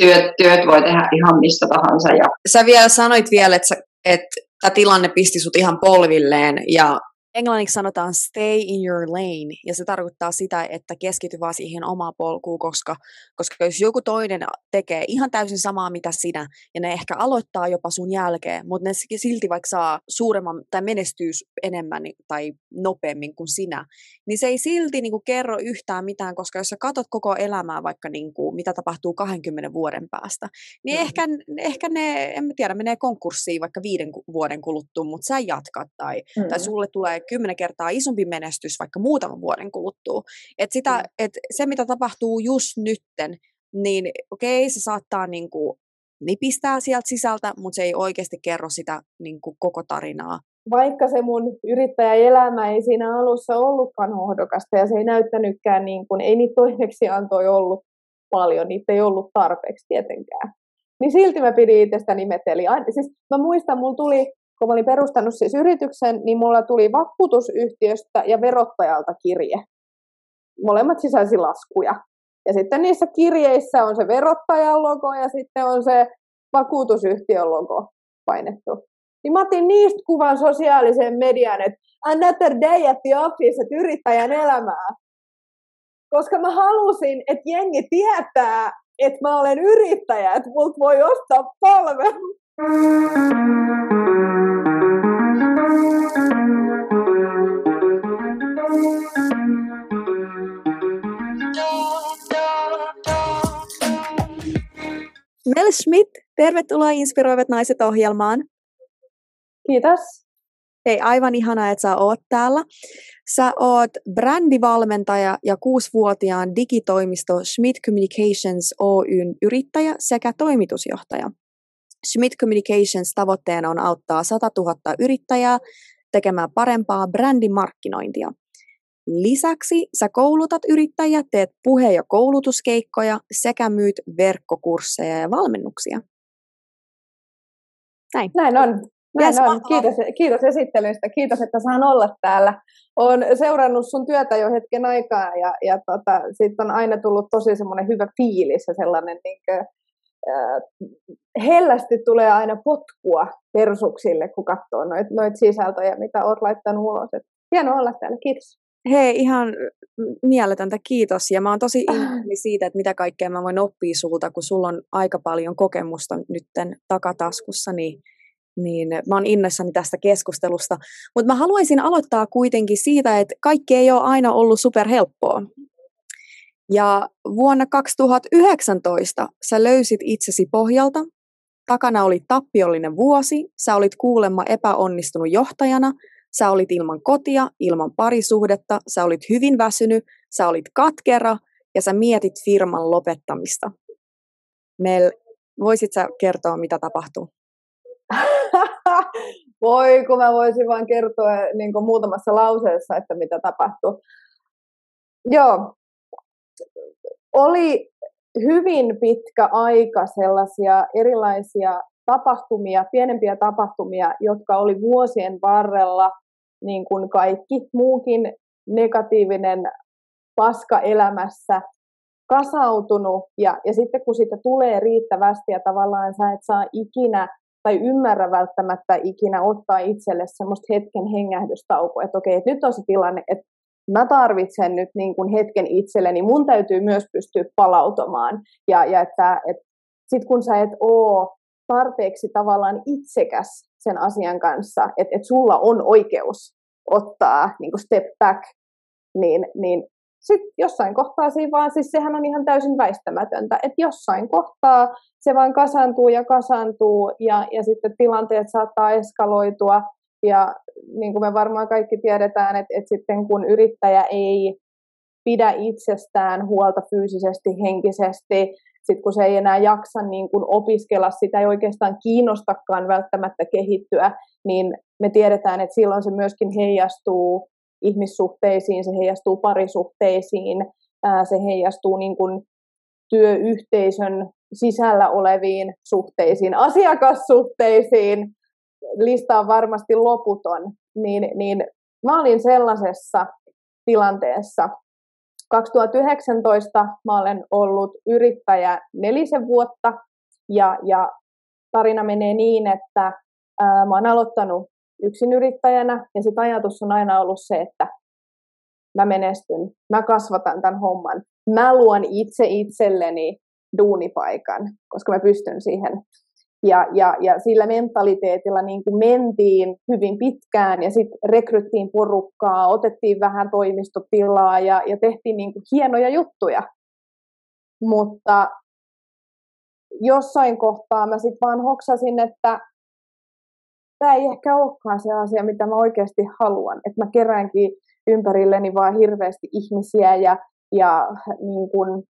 työt, 0.00 0.24
työt 0.42 0.66
voi 0.66 0.82
tehdä 0.82 1.08
ihan 1.16 1.40
mistä 1.40 1.66
tahansa. 1.68 2.08
Ja... 2.08 2.24
Sä 2.52 2.66
vielä 2.66 2.88
sanoit 2.88 3.30
vielä, 3.30 3.56
että, 3.56 3.74
että 4.04 4.36
tämä 4.60 4.70
tilanne 4.70 5.08
pisti 5.08 5.40
sut 5.40 5.56
ihan 5.56 5.78
polvilleen 5.80 6.58
ja 6.68 6.98
englanniksi 7.34 7.72
sanotaan 7.72 8.14
stay 8.14 8.58
in 8.58 8.86
your 8.86 9.10
lane, 9.10 9.54
ja 9.66 9.74
se 9.74 9.84
tarkoittaa 9.84 10.32
sitä, 10.32 10.64
että 10.64 10.94
keskity 11.00 11.40
vaan 11.40 11.54
siihen 11.54 11.84
omaan 11.84 12.12
polkuun, 12.18 12.58
koska, 12.58 12.96
koska 13.36 13.64
jos 13.64 13.80
joku 13.80 14.02
toinen 14.02 14.40
tekee 14.70 15.04
ihan 15.08 15.30
täysin 15.30 15.58
samaa 15.58 15.90
mitä 15.90 16.12
sinä, 16.12 16.48
ja 16.74 16.80
ne 16.80 16.92
ehkä 16.92 17.14
aloittaa 17.18 17.68
jopa 17.68 17.90
sun 17.90 18.12
jälkeen, 18.12 18.68
mutta 18.68 18.88
ne 18.88 18.92
silti 19.16 19.48
vaikka 19.48 19.68
saa 19.68 20.00
suuremman 20.08 20.62
tai 20.70 20.82
menestyy 20.82 21.30
enemmän 21.62 22.02
tai 22.28 22.52
nopeammin 22.74 23.34
kuin 23.34 23.48
sinä, 23.48 23.86
niin 24.26 24.38
se 24.38 24.46
ei 24.46 24.58
silti 24.58 25.00
niin 25.00 25.12
kuin, 25.12 25.22
kerro 25.24 25.58
yhtään 25.60 26.04
mitään, 26.04 26.34
koska 26.34 26.58
jos 26.58 26.68
sä 26.68 26.76
katot 26.80 27.06
koko 27.10 27.34
elämää 27.34 27.82
vaikka 27.82 28.08
niin 28.08 28.34
kuin, 28.34 28.54
mitä 28.54 28.72
tapahtuu 28.72 29.14
20 29.14 29.72
vuoden 29.72 30.08
päästä, 30.10 30.48
niin 30.84 30.98
mm. 30.98 31.02
ehkä, 31.02 31.26
ehkä 31.58 31.88
ne, 31.88 32.24
en 32.24 32.52
tiedä, 32.56 32.74
menee 32.74 32.96
konkurssiin 32.96 33.60
vaikka 33.60 33.80
viiden 33.82 34.08
vuoden 34.32 34.60
kuluttua, 34.60 35.04
mutta 35.04 35.26
sä 35.26 35.38
jatkat 35.38 35.88
tai, 35.96 36.22
mm. 36.36 36.48
tai 36.48 36.60
sulle 36.60 36.86
tulee 36.92 37.17
kymmenen 37.28 37.56
kertaa 37.56 37.88
isompi 37.88 38.24
menestys 38.24 38.76
vaikka 38.78 39.00
muutaman 39.00 39.40
vuoden 39.40 39.70
kuluttua. 39.70 40.22
Et 40.58 40.72
sitä, 40.72 40.98
mm. 40.98 41.04
et 41.18 41.30
se, 41.50 41.66
mitä 41.66 41.86
tapahtuu 41.86 42.38
just 42.38 42.76
nytten, 42.76 43.36
niin 43.74 44.10
okei, 44.30 44.62
okay, 44.62 44.70
se 44.70 44.80
saattaa 44.80 45.26
niin 45.26 45.50
kuin 45.50 45.78
nipistää 46.20 46.80
sieltä 46.80 47.08
sisältä, 47.08 47.52
mutta 47.56 47.76
se 47.76 47.82
ei 47.82 47.94
oikeasti 47.94 48.38
kerro 48.42 48.68
sitä 48.70 49.00
niin 49.18 49.40
kuin 49.40 49.56
koko 49.58 49.82
tarinaa. 49.88 50.38
Vaikka 50.70 51.08
se 51.08 51.22
mun 51.22 51.42
yrittäjäelämä 51.64 52.70
ei 52.70 52.82
siinä 52.82 53.20
alussa 53.20 53.56
ollutkaan 53.56 54.12
hohdokasta 54.12 54.78
ja 54.78 54.86
se 54.86 54.94
ei 54.98 55.04
näyttänytkään, 55.04 55.84
niin 55.84 56.08
kuin, 56.08 56.20
ei 56.20 56.36
niitä 56.36 56.54
toimeksiantoja 56.56 57.52
ollut 57.52 57.80
paljon, 58.30 58.68
niitä 58.68 58.92
ei 58.92 59.00
ollut 59.00 59.30
tarpeeksi 59.34 59.86
tietenkään. 59.88 60.52
Niin 61.00 61.12
silti 61.12 61.40
mä 61.40 61.52
pidin 61.52 61.82
itsestäni 61.82 62.26
meteli. 62.26 62.64
Siis 62.90 63.10
mä 63.30 63.38
muistan, 63.38 63.78
mulla 63.78 63.94
tuli 63.94 64.32
kun 64.58 64.68
mä 64.68 64.72
olin 64.72 64.84
perustanut 64.84 65.34
siis 65.34 65.54
yrityksen, 65.54 66.20
niin 66.24 66.38
mulla 66.38 66.62
tuli 66.62 66.92
vakuutusyhtiöstä 66.92 68.22
ja 68.26 68.40
verottajalta 68.40 69.12
kirje. 69.22 69.64
Molemmat 70.64 71.00
sisälsi 71.00 71.36
laskuja. 71.36 71.94
Ja 72.46 72.52
sitten 72.52 72.82
niissä 72.82 73.06
kirjeissä 73.06 73.84
on 73.84 73.96
se 73.96 74.08
verottajan 74.08 74.82
logo 74.82 75.12
ja 75.12 75.28
sitten 75.28 75.64
on 75.64 75.82
se 75.82 76.06
vakuutusyhtiön 76.52 77.50
logo 77.50 77.88
painettu. 78.26 78.84
Niin 79.24 79.32
mä 79.32 79.40
otin 79.40 79.68
niistä 79.68 79.98
kuvan 80.06 80.38
sosiaalisen 80.38 81.18
median, 81.18 81.60
että 81.60 81.78
another 82.06 82.52
day 82.60 82.86
at 82.86 82.98
the 83.02 83.18
office, 83.18 83.62
että 83.62 83.76
yrittäjän 83.80 84.32
elämää. 84.32 84.88
Koska 86.10 86.38
mä 86.38 86.50
halusin, 86.50 87.22
että 87.26 87.42
jengi 87.46 87.82
tietää, 87.90 88.72
että 88.98 89.18
mä 89.22 89.40
olen 89.40 89.58
yrittäjä, 89.58 90.32
että 90.32 90.50
mut 90.50 90.78
voi 90.78 91.02
ostaa 91.02 91.52
palvelu. 91.60 92.38
Mel 105.54 105.72
Schmidt, 105.72 106.08
tervetuloa 106.36 106.90
Inspiroivat 106.90 107.48
naiset 107.48 107.80
ohjelmaan. 107.80 108.44
Kiitos. 109.66 110.00
Hei, 110.86 111.00
aivan 111.00 111.34
ihanaa, 111.34 111.70
että 111.70 111.82
sä 111.82 111.96
oot 111.96 112.20
täällä. 112.28 112.64
Sä 113.34 113.52
oot 113.60 113.90
brändivalmentaja 114.14 115.38
ja 115.44 115.56
kuusivuotiaan 115.56 116.56
digitoimisto 116.56 117.44
Schmidt 117.44 117.76
Communications 117.86 118.74
Oyn 118.80 119.34
yrittäjä 119.42 119.94
sekä 119.98 120.32
toimitusjohtaja. 120.38 121.30
Schmidt 122.06 122.32
Communications 122.40 123.12
tavoitteena 123.14 123.70
on 123.70 123.78
auttaa 123.78 124.22
100 124.22 124.48
000 124.58 124.74
yrittäjää 124.98 125.58
tekemään 126.12 126.48
parempaa 126.54 127.08
brändimarkkinointia. 127.08 128.32
Lisäksi 129.06 129.88
sä 129.98 130.08
koulutat 130.12 130.62
yrittäjiä, 130.68 131.22
teet 131.30 131.50
puhe- 131.64 131.92
ja 131.92 132.02
koulutuskeikkoja 132.08 133.20
sekä 133.32 133.70
myyt 133.70 133.94
verkkokursseja 134.18 135.18
ja 135.18 135.30
valmennuksia. 135.30 136.00
Näin. 138.14 138.30
Näin 138.36 138.56
on. 138.56 138.68
Näin 139.18 139.34
yes, 139.34 139.38
on. 139.38 139.60
Kiitos, 139.68 139.94
kiitos 140.16 140.44
esittelystä. 140.44 141.08
Kiitos, 141.08 141.40
että 141.40 141.58
saan 141.60 141.82
olla 141.82 142.16
täällä. 142.20 142.62
Olen 142.96 143.38
seurannut 143.38 143.90
sun 143.90 144.06
työtä 144.06 144.36
jo 144.36 144.50
hetken 144.52 144.84
aikaa 144.84 145.36
ja, 145.36 145.54
ja 145.62 145.78
tota, 145.86 146.20
siitä 146.32 146.62
on 146.62 146.70
aina 146.70 146.96
tullut 147.02 147.26
tosi 147.30 147.56
semmoinen 147.56 147.88
hyvä 147.88 148.06
fiilis 148.16 148.64
ja 148.68 148.74
sellainen 148.74 149.18
niin 149.24 149.40
kuin, 149.44 149.66
hellästi 151.46 151.98
tulee 152.04 152.30
aina 152.30 152.56
potkua 152.64 153.26
persuksille, 153.52 154.28
kun 154.28 154.44
katsoo 154.44 154.84
noita 154.84 155.14
noit 155.14 155.36
sisältöjä, 155.36 155.96
mitä 155.96 156.24
olet 156.24 156.42
laittanut 156.42 156.84
ulos. 156.84 157.08
Et 157.12 157.22
hienoa 157.54 157.74
olla 157.74 157.92
täällä. 157.92 158.18
Kiitos. 158.22 158.58
Hei, 158.90 159.16
ihan 159.16 159.48
mieletöntä 160.22 160.76
kiitos. 160.88 161.30
Ja 161.30 161.40
mä 161.40 161.50
oon 161.50 161.58
tosi 161.58 161.80
innoissani 161.90 162.36
siitä, 162.36 162.66
että 162.66 162.76
mitä 162.76 162.94
kaikkea 162.94 163.30
mä 163.30 163.42
voin 163.42 163.58
oppia 163.58 163.94
sulta, 163.94 164.30
kun 164.30 164.42
sulla 164.42 164.68
on 164.68 164.82
aika 164.92 165.18
paljon 165.18 165.56
kokemusta 165.56 166.18
nytten 166.28 166.76
takataskussa, 166.88 167.72
niin, 167.72 168.02
niin 168.56 168.88
mä 168.88 169.14
oon 169.14 169.26
innoissani 169.26 169.72
tästä 169.72 169.96
keskustelusta. 170.02 170.76
Mutta 171.14 171.26
mä 171.26 171.34
haluaisin 171.34 171.80
aloittaa 171.80 172.26
kuitenkin 172.26 172.76
siitä, 172.76 173.20
että 173.20 173.34
kaikki 173.40 173.74
ei 173.74 173.90
ole 173.90 174.00
aina 174.00 174.32
ollut 174.32 174.60
superhelppoa. 174.60 175.42
Ja 176.70 177.08
vuonna 177.24 177.66
2019 177.66 179.28
sä 179.48 179.62
löysit 179.64 180.00
itsesi 180.02 180.46
pohjalta. 180.52 181.00
Takana 181.66 182.04
oli 182.04 182.20
tappiollinen 182.28 182.96
vuosi, 182.96 183.52
sä 183.58 183.76
olit 183.76 183.96
kuulemma 183.96 184.42
epäonnistunut 184.48 185.32
johtajana– 185.32 185.92
Sä 186.36 186.50
olit 186.50 186.72
ilman 186.72 187.02
kotia, 187.02 187.50
ilman 187.60 187.90
parisuhdetta, 187.96 188.78
sä 188.88 189.04
olit 189.04 189.20
hyvin 189.30 189.58
väsynyt, 189.58 190.04
sä 190.30 190.48
olit 190.48 190.64
katkera 190.74 191.36
ja 191.74 191.82
sä 191.82 191.92
mietit 191.92 192.32
firman 192.44 192.90
lopettamista. 192.90 193.70
Mel, 194.78 195.10
voisit 195.60 195.92
sä 195.92 196.08
kertoa, 196.20 196.56
mitä 196.56 196.78
tapahtuu? 196.78 197.28
Voi, 199.60 200.04
kun 200.06 200.18
mä 200.18 200.32
voisin 200.32 200.66
vain 200.66 200.86
kertoa 200.86 201.32
niin 201.54 201.72
muutamassa 201.84 202.34
lauseessa, 202.34 202.96
että 202.96 203.14
mitä 203.14 203.40
tapahtuu. 203.42 204.02
Joo, 205.24 205.74
oli 207.32 207.88
hyvin 208.38 208.98
pitkä 209.00 209.48
aika 209.52 210.06
sellaisia 210.06 210.86
erilaisia 210.94 211.80
tapahtumia, 212.06 212.84
pienempiä 212.92 213.36
tapahtumia, 213.36 214.14
jotka 214.20 214.58
oli 214.58 214.80
vuosien 214.80 215.38
varrella 215.42 216.10
niin 216.64 216.84
kuin 216.84 217.08
kaikki 217.08 217.68
muukin 217.72 218.32
negatiivinen 218.68 219.62
paska 220.36 220.80
elämässä 220.80 221.62
kasautunut. 222.28 223.24
Ja, 223.38 223.58
ja 223.66 223.72
sitten 223.72 224.04
kun 224.04 224.14
siitä 224.14 224.36
tulee 224.42 224.80
riittävästi 224.80 225.52
ja 225.52 225.60
tavallaan 225.64 226.14
sä 226.14 226.32
et 226.32 226.40
saa 226.42 226.64
ikinä 226.72 227.28
tai 227.62 227.76
ymmärrä 227.76 228.30
välttämättä 228.30 228.98
ikinä 229.02 229.42
ottaa 229.42 229.78
itselle 229.78 230.24
semmoista 230.26 230.74
hetken 230.74 231.06
hengähdystaukoa, 231.06 232.02
että 232.02 232.18
okei, 232.18 232.34
että 232.34 232.50
nyt 232.50 232.64
on 232.64 232.72
se 232.72 232.82
tilanne, 232.86 233.22
että 233.28 233.44
mä 233.92 234.06
tarvitsen 234.06 234.76
nyt 234.76 234.88
niin 234.94 235.14
kuin 235.16 235.28
hetken 235.28 235.66
itselleni, 235.66 236.22
mun 236.22 236.46
täytyy 236.46 236.80
myös 236.80 237.04
pystyä 237.12 237.44
palautumaan. 237.56 238.40
Ja, 238.68 238.84
ja 238.84 239.00
että, 239.00 239.40
että 239.46 239.62
sit 240.08 240.24
kun 240.24 240.42
sä 240.42 240.60
et 240.60 240.70
oo 240.80 241.36
tarpeeksi 241.66 242.28
tavallaan 242.32 242.82
itsekäs 242.86 243.68
sen 243.78 243.98
asian 243.98 244.40
kanssa, 244.40 244.84
että, 244.96 245.16
että 245.16 245.28
sulla 245.28 245.58
on 245.58 245.82
oikeus 245.86 246.54
ottaa 246.90 247.50
niin 247.60 247.70
kuin 247.70 247.80
step 247.80 248.04
back, 248.18 248.42
niin, 249.14 249.46
niin 249.54 249.84
sitten 250.20 250.50
jossain 250.58 250.94
kohtaa 250.94 251.30
siinä 251.30 251.50
vaan, 251.50 251.70
siis 251.70 251.90
sehän 251.90 252.14
on 252.14 252.24
ihan 252.24 252.44
täysin 252.44 252.78
väistämätöntä, 252.78 253.56
että 253.62 253.74
jossain 253.78 254.28
kohtaa 254.28 254.94
se 255.20 255.34
vaan 255.34 255.52
kasantuu 255.52 256.08
ja 256.08 256.24
kasantuu 256.24 257.12
ja, 257.20 257.46
ja 257.52 257.62
sitten 257.62 257.94
tilanteet 257.98 258.46
saattaa 258.50 258.92
eskaloitua 258.92 259.82
ja 260.22 260.54
niin 261.00 261.12
kuin 261.12 261.22
me 261.22 261.32
varmaan 261.32 261.68
kaikki 261.68 261.98
tiedetään, 262.02 262.56
että, 262.56 262.74
että 262.78 262.88
sitten 262.88 263.26
kun 263.26 263.44
yrittäjä 263.44 264.02
ei 264.02 264.56
pidä 265.24 265.54
itsestään 265.56 266.46
huolta 266.46 266.82
fyysisesti, 266.90 267.50
henkisesti, 267.64 268.54
sitten 268.82 269.02
kun 269.02 269.12
se 269.12 269.24
ei 269.24 269.36
enää 269.36 269.58
jaksa 269.58 270.02
niin 270.02 270.30
kuin 270.30 270.44
opiskella, 270.46 271.10
sitä 271.10 271.40
ei 271.40 271.46
oikeastaan 271.46 271.96
kiinnostakaan 272.02 272.88
välttämättä 272.88 273.44
kehittyä, 273.52 274.16
niin 274.44 274.74
me 275.00 275.10
tiedetään, 275.10 275.60
että 275.60 275.74
silloin 275.74 276.02
se 276.02 276.10
myöskin 276.10 276.50
heijastuu 276.50 277.48
ihmissuhteisiin, 277.82 278.84
se 278.84 278.90
heijastuu 278.98 279.36
parisuhteisiin, 279.36 280.66
se 281.28 281.36
heijastuu 281.44 281.96
niin 281.96 282.16
kuin 282.16 282.42
työyhteisön 283.10 284.30
sisällä 284.52 285.10
oleviin 285.10 285.74
suhteisiin, 285.88 286.54
asiakassuhteisiin, 286.54 288.28
lista 288.96 289.38
on 289.38 289.46
varmasti 289.46 289.94
loputon, 289.94 290.72
niin, 290.94 291.30
niin 291.34 291.64
mä 292.06 292.20
olin 292.20 292.42
sellaisessa 292.42 293.26
tilanteessa, 293.84 294.68
2019 295.50 296.86
mä 297.04 297.20
olen 297.20 297.44
ollut 297.50 297.90
yrittäjä 298.06 298.80
nelisen 298.94 299.46
vuotta 299.46 299.92
ja, 300.48 300.78
ja 300.82 301.10
tarina 301.72 302.04
menee 302.04 302.34
niin, 302.34 302.66
että 302.66 303.12
ää, 303.60 303.86
mä 303.86 303.94
oon 303.94 304.06
aloittanut 304.06 304.68
yrittäjänä 305.36 306.08
ja 306.14 306.22
sitten 306.22 306.44
ajatus 306.44 306.82
on 306.82 306.92
aina 306.92 307.20
ollut 307.20 307.38
se, 307.40 307.56
että 307.56 307.88
mä 308.94 309.06
menestyn, 309.06 309.70
mä 309.90 310.02
kasvatan 310.02 310.62
tämän 310.62 310.80
homman, 310.80 311.22
mä 311.50 311.76
luon 311.76 312.04
itse 312.04 312.44
itselleni 312.46 313.36
duunipaikan, 313.78 314.62
koska 314.88 315.12
mä 315.12 315.20
pystyn 315.20 315.60
siihen. 315.60 316.02
Ja, 316.62 316.86
ja, 316.94 317.16
ja 317.20 317.38
sillä 317.38 317.66
mentaliteetilla 317.66 318.62
niin 318.62 318.84
kuin 318.84 318.98
mentiin 318.98 319.76
hyvin 319.92 320.18
pitkään 320.18 320.82
ja 320.82 320.90
sitten 320.90 321.18
rekryttiin 321.28 321.90
porukkaa, 321.92 322.68
otettiin 322.68 323.20
vähän 323.20 323.50
toimistotilaa 323.50 324.60
ja, 324.60 324.82
ja 324.86 324.96
tehtiin 324.96 325.36
niin 325.36 325.52
kuin 325.52 325.62
hienoja 325.72 326.08
juttuja. 326.08 326.62
Mutta 327.80 328.50
jossain 330.00 330.58
kohtaa 330.58 331.06
mä 331.06 331.18
sitten 331.18 331.38
vaan 331.40 331.62
hoksasin, 331.62 332.18
että 332.18 332.60
tämä 333.98 334.14
ei 334.14 334.26
ehkä 334.26 334.56
olekaan 334.56 335.00
se 335.00 335.12
asia, 335.12 335.44
mitä 335.44 335.66
mä 335.66 335.74
oikeasti 335.74 336.22
haluan. 336.40 336.80
Että 336.84 337.04
mä 337.04 337.10
keräänkin 337.12 337.72
ympärilleni 338.06 338.74
vaan 338.74 338.98
hirveästi 338.98 339.48
ihmisiä 339.52 340.16
ja, 340.16 340.36
ja 340.72 341.08
niin 341.40 341.70
kun 341.70 342.02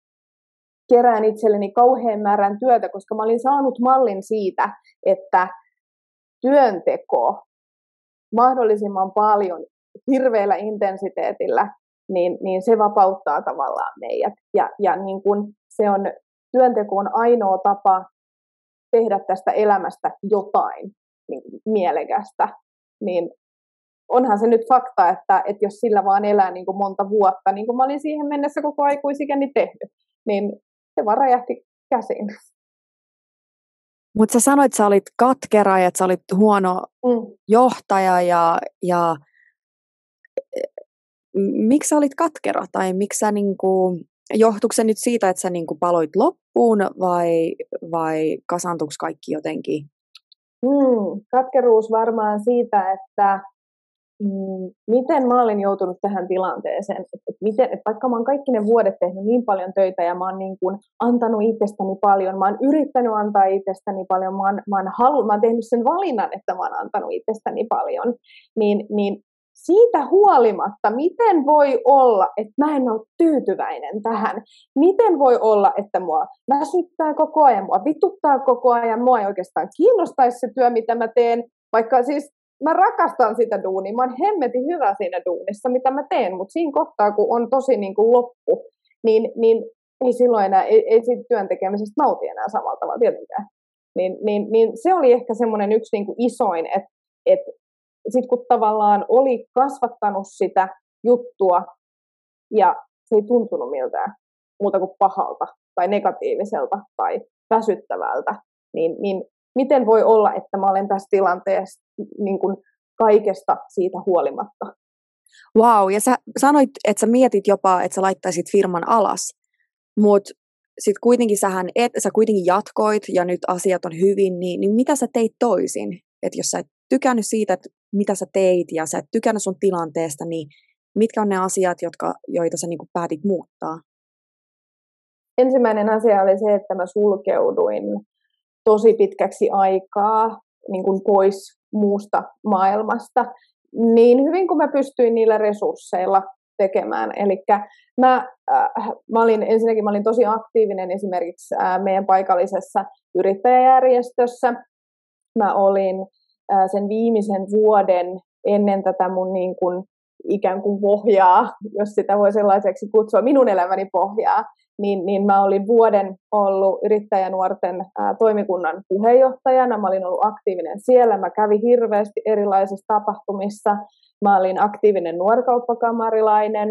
kerään 0.90 1.26
itselleni 1.26 1.72
kauhean 1.72 2.20
määrän 2.20 2.60
työtä, 2.60 2.90
koska 2.90 3.16
mä 3.16 3.24
olin 3.24 3.40
saanut 3.40 3.80
mallin 3.80 4.24
siitä, 4.24 4.70
että 5.06 5.48
työnteko 6.42 7.44
mahdollisimman 8.36 9.12
paljon 9.12 9.66
hirveällä 10.12 10.56
intensiteetillä, 10.56 11.74
niin, 12.10 12.38
niin 12.42 12.62
se 12.62 12.78
vapauttaa 12.78 13.42
tavallaan 13.42 13.94
meidät. 14.00 14.34
Ja, 14.54 14.70
ja 14.80 14.96
niin 14.96 15.24
kun 15.24 15.54
se 15.70 15.90
on, 15.90 16.02
työnteko 16.52 16.96
on 16.96 17.10
ainoa 17.14 17.58
tapa 17.58 18.06
tehdä 18.92 19.20
tästä 19.28 19.52
elämästä 19.52 20.12
jotain 20.24 20.92
niin 21.30 21.42
mielekästä, 21.66 22.50
niin 23.02 23.30
onhan 24.12 24.40
se 24.40 24.48
nyt 24.48 24.62
fakta, 24.70 25.10
että, 25.10 25.44
että 25.46 25.66
jos 25.66 25.74
sillä 25.74 26.06
vaan 26.06 26.26
elää 26.26 26.52
niin 26.52 26.66
kuin 26.66 26.78
monta 26.78 27.10
vuotta, 27.10 27.52
niin 27.52 27.66
kuin 27.66 27.78
mä 27.78 27.84
olin 27.84 28.00
siihen 28.00 28.28
mennessä 28.28 28.62
koko 28.62 28.84
aikuisikäni 28.84 29.52
tehnyt, 29.54 29.92
niin 30.28 30.54
se 30.98 31.06
vaan 31.06 31.18
räjähti 31.18 31.66
käsiin. 31.90 32.28
Mutta 34.18 34.34
sä 34.34 34.40
sanoit, 34.40 34.66
että 34.66 34.78
sä 34.78 34.88
olit 34.88 35.04
katkera 35.16 35.80
ja 35.80 35.88
että 35.88 35.98
sä 35.98 36.06
olit 36.06 36.22
huono 36.36 36.82
mm. 37.06 37.38
johtaja 37.48 38.22
ja, 38.22 38.58
ja 38.84 39.16
miksi 41.68 41.90
sä 41.90 41.98
olit 41.98 42.16
katkera 42.16 42.66
tai 42.72 42.94
miksi 42.94 43.20
sä 43.20 43.32
niinku, 43.32 44.00
johtuuko 44.34 44.74
se 44.74 44.84
nyt 44.84 44.98
siitä, 44.98 45.30
että 45.30 45.42
sä 45.42 45.50
niinku 45.50 45.76
paloit 45.76 46.16
loppuun 46.16 46.80
vai, 47.00 47.56
vai 47.92 48.38
kasantuiko 48.46 48.94
kaikki 49.00 49.32
jotenkin? 49.32 49.86
Mm, 50.62 51.22
katkeruus 51.32 51.92
varmaan 51.92 52.40
siitä, 52.44 52.92
että 52.92 53.40
mm, 54.24 54.72
miten 54.88 55.28
mä 55.28 55.44
olin 55.44 55.60
joutunut 55.60 55.98
tähän 56.02 56.28
tilanteeseen, 56.28 57.02
että, 57.02 57.32
miten, 57.42 57.66
että 57.66 57.82
vaikka 57.86 58.10
mä 58.10 58.16
oon 58.16 58.26
kaikki 58.26 58.52
ne 58.52 58.66
vuodet 58.66 58.96
tehnyt 59.00 59.26
niin 59.26 59.46
paljon 59.46 59.74
töitä 59.74 60.04
ja 60.04 60.16
mä 60.16 60.26
oon 60.26 60.40
niin 60.40 60.58
kuin 60.60 60.78
antanut 61.00 61.42
itsestäni 61.44 61.96
paljon, 62.02 62.40
mä 62.40 62.46
oon 62.46 62.58
yrittänyt 62.62 63.14
antaa 63.14 63.46
itsestäni 63.46 64.06
paljon, 64.06 64.36
mä 64.36 64.44
oon, 64.44 64.62
mä 64.70 64.76
oon, 64.78 64.92
halu, 64.98 65.26
mä 65.26 65.34
oon 65.34 65.42
tehnyt 65.42 65.66
sen 65.70 65.84
valinnan, 65.84 66.30
että 66.38 66.54
mä 66.54 66.60
oon 66.60 66.74
antanut 66.74 67.12
itsestäni 67.12 67.66
paljon, 67.70 68.14
niin, 68.56 68.86
niin 68.90 69.22
siitä 69.66 70.08
huolimatta, 70.12 70.90
miten 70.96 71.46
voi 71.46 71.82
olla, 71.86 72.28
että 72.38 72.54
mä 72.58 72.76
en 72.76 72.90
ole 72.90 73.02
tyytyväinen 73.18 74.04
tähän? 74.04 74.42
Miten 74.80 75.20
voi 75.20 75.38
olla, 75.42 75.74
että 75.78 76.00
mua 76.00 76.26
väsyttää 76.50 77.14
koko 77.14 77.44
ajan, 77.44 77.66
mua 77.66 77.82
vituttaa 77.86 78.40
koko 78.40 78.72
ajan, 78.72 79.04
mua 79.04 79.20
ei 79.20 79.26
oikeastaan 79.26 79.68
kiinnostaisi 79.78 80.40
se 80.40 80.48
työ, 80.56 80.70
mitä 80.70 80.96
mä 80.96 81.08
teen, 81.08 81.44
vaikka 81.74 82.04
siis 82.04 82.37
mä 82.64 82.74
rakastan 82.74 83.36
sitä 83.36 83.64
duunia, 83.64 83.94
mä 83.94 84.04
oon 84.04 84.16
hemmetin 84.24 84.66
hyvä 84.66 84.96
siinä 84.98 85.22
duunissa, 85.26 85.70
mitä 85.70 85.92
mä 85.92 86.04
teen, 86.10 86.36
mutta 86.38 86.52
siinä 86.52 86.72
kohtaa, 86.74 87.12
kun 87.12 87.36
on 87.36 87.50
tosi 87.50 87.78
niin 87.78 87.96
kuin 87.96 88.12
loppu, 88.12 88.66
niin, 89.04 89.32
niin 89.36 89.64
ei 90.06 90.14
silloin 90.14 90.46
enää, 90.46 90.64
ei, 90.64 90.94
ei 90.94 91.06
siitä 91.06 91.24
työn 91.30 91.48
tekemisestä 91.48 92.04
nauti 92.04 92.28
enää 92.28 92.50
samalla 92.52 92.78
tavalla 92.80 93.00
tietenkään. 93.00 93.48
Niin, 93.96 94.18
niin, 94.22 94.52
niin 94.52 94.72
se 94.84 94.94
oli 94.94 95.12
ehkä 95.12 95.34
semmoinen 95.34 95.72
yksi 95.72 95.96
niin 95.96 96.06
kuin 96.06 96.16
isoin, 96.18 96.66
että 96.66 96.90
et, 97.26 97.40
sitten 98.10 98.30
kun 98.30 98.46
tavallaan 98.50 99.06
oli 99.10 99.46
kasvattanut 99.54 100.28
sitä 100.28 100.68
juttua 101.04 101.66
ja 102.52 102.76
se 103.06 103.16
ei 103.16 103.22
tuntunut 103.22 103.70
miltään 103.70 104.14
muuta 104.62 104.80
kuin 104.80 104.92
pahalta 105.00 105.46
tai 105.76 105.88
negatiiviselta 105.88 106.80
tai 106.98 107.22
väsyttävältä, 107.50 108.36
niin, 108.74 108.96
niin 109.00 109.24
miten 109.58 109.86
voi 109.86 110.04
olla, 110.04 110.34
että 110.34 110.58
mä 110.58 110.72
olen 110.72 110.88
tässä 110.88 111.08
tilanteessa 111.10 111.82
niin 112.20 112.40
kuin 112.40 112.58
kaikesta 112.98 113.58
siitä 113.74 113.98
huolimatta. 114.06 114.66
Wow, 115.58 115.92
ja 115.92 116.02
sä 116.02 116.16
sanoit, 116.40 116.70
että 116.88 117.02
sä 117.02 117.08
mietit 117.08 117.48
jopa, 117.48 117.82
että 117.82 117.96
sä 117.96 118.02
laittaisit 118.02 118.52
firman 118.52 118.90
alas, 118.90 119.34
mutta 120.00 120.32
sitten 120.80 121.02
kuitenkin 121.02 121.38
sähän 121.38 121.68
et, 121.76 121.92
sä 121.98 122.10
kuitenkin 122.14 122.46
jatkoit 122.46 123.04
ja 123.14 123.26
nyt 123.26 123.40
asiat 123.48 123.86
on 123.86 123.96
hyvin, 124.00 124.40
niin, 124.40 124.60
niin 124.62 124.76
mitä 124.76 124.96
sä 124.96 125.08
teit 125.14 125.32
toisin? 125.40 126.00
Että 126.24 126.40
jos 126.40 126.52
sä 126.52 126.60
et 126.60 126.68
tykännyt 126.90 127.26
siitä, 127.26 127.54
että 127.54 127.70
mitä 127.96 128.16
sä 128.16 128.26
teit 128.34 128.68
ja 128.72 128.86
sä 128.86 128.98
et 128.98 129.06
tykännyt 129.12 129.44
sun 129.44 129.60
tilanteesta, 129.60 130.26
niin 130.26 130.48
mitkä 130.96 131.22
on 131.22 131.30
ne 131.30 131.38
asiat, 131.38 131.78
jotka, 131.82 132.14
joita 132.28 132.58
sä 132.58 132.68
niin 132.68 132.90
päätit 132.94 133.24
muuttaa? 133.24 133.82
Ensimmäinen 135.38 135.90
asia 135.90 136.22
oli 136.22 136.40
se, 136.40 136.54
että 136.56 136.76
mä 136.76 136.86
sulkeuduin 136.86 137.84
tosi 138.68 138.94
pitkäksi 138.94 139.50
aikaa 139.50 140.40
niin 140.70 140.84
kuin 140.84 141.02
pois 141.06 141.60
muusta 141.74 142.24
maailmasta, 142.44 143.26
niin 143.72 144.24
hyvin 144.24 144.48
kuin 144.48 144.58
mä 144.58 144.68
pystyin 144.68 145.16
niillä 145.16 145.38
resursseilla 145.38 146.24
tekemään. 146.58 147.12
Eli 147.16 147.44
mä, 147.98 148.28
äh, 148.52 148.90
mä 149.12 149.22
olin, 149.22 149.44
ensinnäkin 149.44 149.84
mä 149.84 149.90
olin 149.90 150.04
tosi 150.04 150.26
aktiivinen 150.26 150.92
esimerkiksi 150.92 151.56
äh, 151.56 151.84
meidän 151.84 152.06
paikallisessa 152.06 152.86
yrittäjäjärjestössä. 153.16 154.54
Mä 155.40 155.54
olin 155.54 156.06
äh, 156.54 156.70
sen 156.72 156.90
viimeisen 156.90 157.42
vuoden 157.52 158.20
ennen 158.46 158.84
tätä 158.84 159.10
mun 159.10 159.34
niin 159.34 159.56
kuin, 159.56 159.84
ikään 160.24 160.62
kuin 160.62 160.82
pohjaa, 160.82 161.56
jos 161.80 161.90
sitä 161.90 162.18
voi 162.18 162.32
sellaiseksi 162.32 162.90
kutsua, 162.90 163.22
minun 163.22 163.50
elämäni 163.50 163.86
pohjaa, 163.92 164.46
niin, 164.82 165.06
niin 165.06 165.26
mä 165.26 165.44
olin 165.44 165.68
vuoden 165.68 166.16
ollut 166.32 166.80
yrittäjänuorten 166.86 167.86
ää, 168.00 168.16
toimikunnan 168.16 168.84
puheenjohtajana. 168.88 169.78
Mä 169.78 169.88
olin 169.88 170.06
ollut 170.06 170.26
aktiivinen 170.26 170.80
siellä. 170.80 171.18
Mä 171.18 171.30
kävin 171.30 171.62
hirveästi 171.62 172.22
erilaisissa 172.26 172.86
tapahtumissa. 172.88 173.78
Mä 174.22 174.38
olin 174.38 174.62
aktiivinen 174.62 175.18
nuorkauppakamarilainen. 175.18 176.70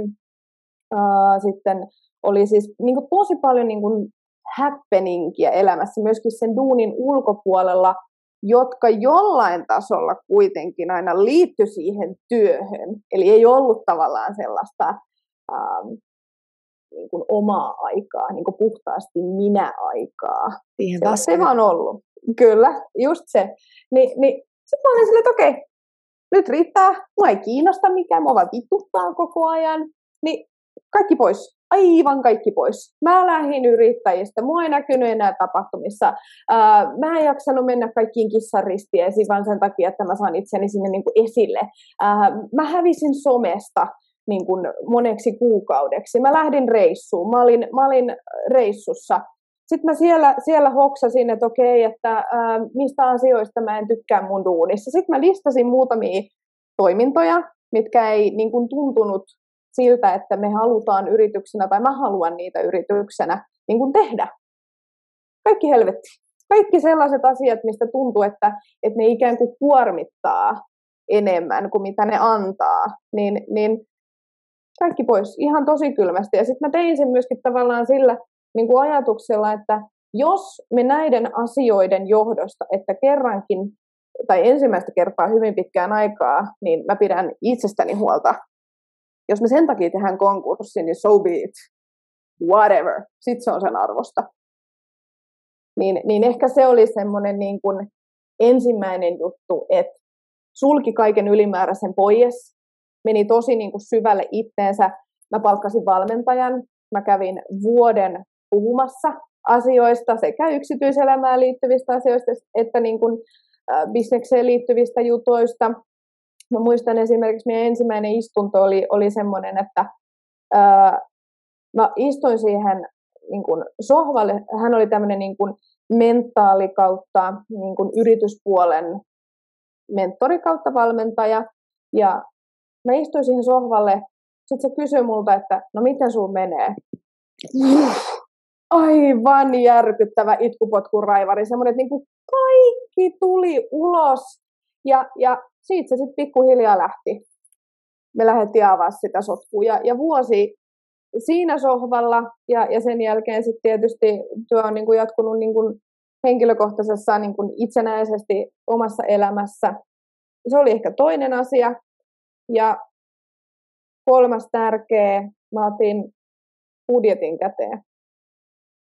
Ää, 0.95 1.39
sitten 1.39 1.87
oli 2.23 2.47
siis 2.47 2.75
niin 2.83 2.97
kuin, 2.97 3.07
tosi 3.11 3.37
paljon 3.37 3.69
niin 3.69 3.81
kuin, 3.81 4.09
happeningia 4.57 5.51
elämässä, 5.51 6.03
myöskin 6.03 6.39
sen 6.39 6.57
duunin 6.57 6.95
ulkopuolella, 6.97 7.95
jotka 8.43 8.89
jollain 8.89 9.65
tasolla 9.67 10.15
kuitenkin 10.27 10.91
aina 10.91 11.25
liittyi 11.25 11.67
siihen 11.67 12.15
työhön. 12.29 12.97
Eli 13.13 13.31
ei 13.31 13.47
ollut 13.47 13.83
tavallaan 13.87 14.35
sellaista 14.35 14.89
ähm, 15.53 15.89
niin 16.97 17.09
kuin 17.09 17.25
omaa 17.29 17.75
aikaa, 17.79 18.33
niin 18.33 18.45
kuin 18.45 18.55
puhtaasti 18.59 19.23
minä-aikaa. 19.23 20.47
Siihen 20.77 21.01
se 21.15 21.39
vaan 21.39 21.61
ollut. 21.61 22.01
Kyllä, 22.37 22.83
just 22.99 23.23
se. 23.27 23.55
Ni, 23.91 24.15
niin 24.17 24.43
sitten 24.65 24.81
mä 24.85 24.93
olin 24.93 25.07
silleen, 25.07 25.21
että 25.21 25.31
okei, 25.31 25.65
nyt 26.33 26.49
riittää, 26.49 27.07
mua 27.21 27.29
ei 27.29 27.37
kiinnosta 27.37 27.91
mikään, 27.91 28.23
mua 28.23 28.35
vaan 28.35 28.49
vituttaa 28.53 29.15
koko 29.15 29.49
ajan, 29.49 29.89
niin 30.23 30.47
kaikki 30.93 31.17
pois, 31.17 31.57
aivan 31.71 32.23
kaikki 32.23 32.51
pois. 32.51 32.95
Mä 33.05 33.27
lähdin 33.27 33.65
yrittäjistä, 33.65 34.43
mua 34.43 34.63
ei 34.63 34.69
näkynyt 34.69 35.09
enää 35.09 35.35
tapahtumissa. 35.39 36.13
Ää, 36.51 36.93
mä 36.99 37.19
en 37.19 37.25
jaksanut 37.25 37.67
mennä 37.67 37.93
kaikkiin 37.93 38.31
kissaristiesiin 38.31 39.27
vaan 39.29 39.45
sen 39.45 39.61
takia, 39.61 39.89
että 39.89 40.05
mä 40.05 40.15
saan 40.15 40.37
itseni 40.37 40.69
sinne 40.69 40.91
niin 40.91 41.05
kuin 41.05 41.25
esille. 41.25 41.61
Ää, 42.03 42.33
mä 42.55 42.65
hävisin 42.65 43.15
somesta 43.15 43.87
niin 44.27 44.47
kuin 44.47 44.67
moneksi 44.87 45.39
kuukaudeksi. 45.39 46.21
Mä 46.21 46.33
lähdin 46.33 46.69
reissuun, 46.69 47.31
mä 47.31 47.43
olin, 47.43 47.69
mä 47.73 47.87
olin 47.87 48.17
reissussa. 48.51 49.21
Sitten 49.67 49.91
mä 49.91 49.95
siellä, 49.95 50.35
siellä 50.45 50.71
hoksasin, 50.71 51.31
että 51.31 51.47
okei, 51.47 51.83
että 51.83 52.13
ää, 52.13 52.61
mistä 52.75 53.09
asioista 53.09 53.61
mä 53.61 53.79
en 53.79 53.89
tykkää 53.89 54.29
mun 54.29 54.45
duunissa. 54.45 54.91
Sitten 54.91 55.17
mä 55.17 55.21
listasin 55.21 55.67
muutamia 55.67 56.23
toimintoja, 56.77 57.43
mitkä 57.73 58.11
ei 58.11 58.31
niin 58.31 58.53
kuin 58.53 58.69
tuntunut 58.69 59.23
siltä, 59.73 60.15
että 60.15 60.37
me 60.37 60.49
halutaan 60.49 61.09
yrityksenä 61.09 61.69
tai 61.69 61.81
mä 61.81 61.93
haluan 61.93 62.37
niitä 62.37 62.61
yrityksenä 62.61 63.45
niin 63.69 63.79
kuin 63.79 63.93
tehdä. 63.93 64.29
Kaikki 65.45 65.71
helvetti. 65.71 66.09
Kaikki 66.49 66.81
sellaiset 66.81 67.25
asiat, 67.25 67.59
mistä 67.65 67.87
tuntuu, 67.93 68.23
että, 68.23 68.53
että 68.83 68.97
ne 68.97 69.07
ikään 69.07 69.39
kuin 69.39 69.57
kuormittaa 69.59 70.61
enemmän 71.11 71.71
kuin 71.71 71.83
mitä 71.83 72.05
ne 72.05 72.17
antaa, 72.21 72.85
niin, 73.13 73.47
niin 73.51 73.87
kaikki 74.79 75.05
pois 75.05 75.37
ihan 75.39 75.65
tosi 75.65 75.93
kylmästi. 75.93 76.37
Ja 76.37 76.45
sitten 76.45 76.69
mä 76.69 76.71
tein 76.71 76.97
sen 76.97 77.09
myöskin 77.09 77.39
tavallaan 77.43 77.87
sillä 77.87 78.19
niin 78.55 78.69
kuin 78.69 78.91
ajatuksella, 78.91 79.53
että 79.53 79.81
jos 80.15 80.63
me 80.75 80.83
näiden 80.83 81.39
asioiden 81.39 82.07
johdosta, 82.09 82.65
että 82.73 82.95
kerrankin 82.95 83.59
tai 84.27 84.49
ensimmäistä 84.49 84.93
kertaa 84.95 85.27
hyvin 85.27 85.55
pitkään 85.55 85.93
aikaa, 85.93 86.43
niin 86.61 86.85
mä 86.87 86.97
pidän 86.97 87.33
itsestäni 87.43 87.93
huolta. 87.93 88.35
Jos 89.29 89.41
me 89.41 89.49
sen 89.49 89.67
takia 89.67 89.91
tehdään 89.91 90.19
konkurssi, 90.19 90.83
niin 90.83 90.97
so 90.97 91.19
be 91.19 91.37
it. 91.37 91.51
Whatever. 92.49 93.03
Sitten 93.21 93.43
se 93.43 93.51
on 93.51 93.61
sen 93.61 93.77
arvosta. 93.77 94.23
Niin, 95.79 96.01
niin 96.05 96.25
ehkä 96.25 96.49
se 96.49 96.67
oli 96.67 96.87
semmoinen 96.87 97.39
niin 97.39 97.61
kuin 97.61 97.89
ensimmäinen 98.41 99.19
juttu, 99.19 99.67
että 99.71 99.99
sulki 100.53 100.93
kaiken 100.93 101.29
ylimääräisen 101.29 101.95
pois, 101.95 102.56
meni 103.07 103.25
tosi 103.25 103.57
niin 103.57 103.71
kuin 103.71 103.81
syvälle 103.81 104.29
itteensä. 104.33 104.91
Mä 105.31 105.41
palkkasin 105.41 105.85
valmentajan, 105.85 106.63
mä 106.95 107.03
kävin 107.03 107.43
vuoden 107.63 108.25
puhumassa 108.51 109.09
asioista, 109.49 110.17
sekä 110.17 110.49
yksityiselämään 110.49 111.41
liittyvistä 111.41 111.93
asioista, 111.93 112.33
että 112.55 112.81
niin 112.81 113.01
kuin, 113.01 113.19
bisnekseen 113.93 114.47
liittyvistä 114.47 115.01
jutuista. 115.01 115.69
Mä 116.51 116.59
muistan 116.59 116.99
esimerkiksi, 116.99 117.47
meidän 117.47 117.67
ensimmäinen 117.67 118.13
istunto 118.13 118.63
oli, 118.63 118.87
oli 118.91 119.11
semmoinen, 119.11 119.59
että 119.59 119.81
äh, 120.55 120.93
mä 121.77 121.91
istuin 121.97 122.39
siihen 122.39 122.89
niin 123.31 123.43
kuin 123.43 123.65
sohvalle, 123.81 124.45
hän 124.63 124.75
oli 124.75 124.87
tämmöinen 124.87 125.19
niin 125.19 125.37
kuin 125.37 125.55
mentaali 125.93 126.69
kautta 126.69 127.35
niin 127.49 127.77
kuin 127.77 127.91
yrityspuolen 127.97 128.85
mentori 129.93 130.39
kautta 130.39 130.75
valmentaja, 130.75 131.45
ja 131.93 132.23
mä 132.87 132.93
istuin 132.93 133.25
siihen 133.25 133.45
sohvalle, 133.45 134.03
sitten 134.47 134.71
se 134.71 134.77
kysyi 134.77 135.03
multa, 135.03 135.35
että 135.35 135.63
no 135.75 135.83
miten 135.83 136.13
sun 136.13 136.33
menee? 136.33 136.75
aivan 138.71 139.55
järkyttävä 139.55 140.37
itkupotkun 140.41 141.05
raivari, 141.05 141.47
semmoinen, 141.47 141.71
että 141.71 141.83
niin 141.83 141.89
kuin 141.89 142.07
kaikki 142.31 143.17
tuli 143.21 143.69
ulos 143.71 144.21
ja, 144.85 145.11
ja 145.19 145.43
siitä 145.63 145.89
se 145.89 145.97
sitten 145.97 146.15
pikkuhiljaa 146.17 146.79
lähti. 146.79 147.23
Me 148.17 148.27
lähdettiin 148.27 148.67
avaa 148.67 148.91
sitä 148.91 149.23
sotkua 149.23 149.65
ja, 149.65 149.81
ja 149.85 149.99
vuosi 149.99 150.55
siinä 151.19 151.59
sohvalla 151.59 152.23
ja, 152.49 152.67
ja 152.71 152.81
sen 152.81 153.01
jälkeen 153.01 153.45
sitten 153.45 153.63
tietysti 153.63 154.07
työ 154.49 154.63
on 154.63 154.75
niin 154.75 154.87
kuin 154.87 154.97
jatkunut 154.97 155.39
niin 155.39 155.55
kuin 155.55 155.75
henkilökohtaisessa 156.27 157.19
niin 157.19 157.37
kuin 157.37 157.53
itsenäisesti 157.57 158.49
omassa 158.67 159.05
elämässä. 159.05 159.75
Se 160.49 160.59
oli 160.59 160.71
ehkä 160.71 160.93
toinen 160.93 161.33
asia. 161.33 161.75
Ja 162.49 162.77
kolmas 164.05 164.49
tärkeä, 164.53 165.23
mä 165.55 165.67
otin 165.67 166.15
budjetin 166.93 167.39
käteen. 167.39 167.83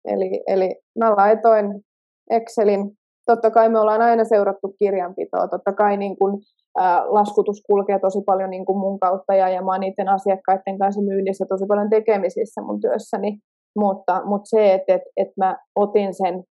Eli, 0.06 0.44
eli 0.48 0.76
mä 1.00 1.16
laitoin 1.16 1.82
Excelin, 2.30 2.92
totta 3.26 3.52
kai 3.52 3.70
me 3.70 3.80
ollaan 3.80 4.02
aina 4.02 4.24
seurattu 4.24 4.76
kirjanpitoa, 4.80 5.48
totta 5.48 5.74
kai 5.74 5.98
niin 5.98 6.18
kun, 6.18 6.42
ä, 6.80 7.04
laskutus 7.08 7.64
kulkee 7.68 8.00
tosi 8.00 8.20
paljon 8.26 8.50
niin 8.50 8.66
kun 8.66 8.80
mun 8.80 9.00
kautta 9.00 9.36
ja, 9.36 9.50
ja 9.50 9.62
mä 9.62 9.72
oon 9.72 9.80
niiden 9.80 10.10
asiakkaiden 10.10 10.80
kanssa 10.80 11.02
myynnissä 11.02 11.46
tosi 11.50 11.66
paljon 11.68 11.90
tekemisissä 11.90 12.62
mun 12.62 12.82
työssäni, 12.82 13.40
mutta, 13.76 14.22
mutta 14.26 14.50
se, 14.50 14.74
että 14.74 14.94
et, 14.94 15.02
et 15.18 15.30
mä 15.38 15.58
otin 15.76 16.14
sen 16.14 16.44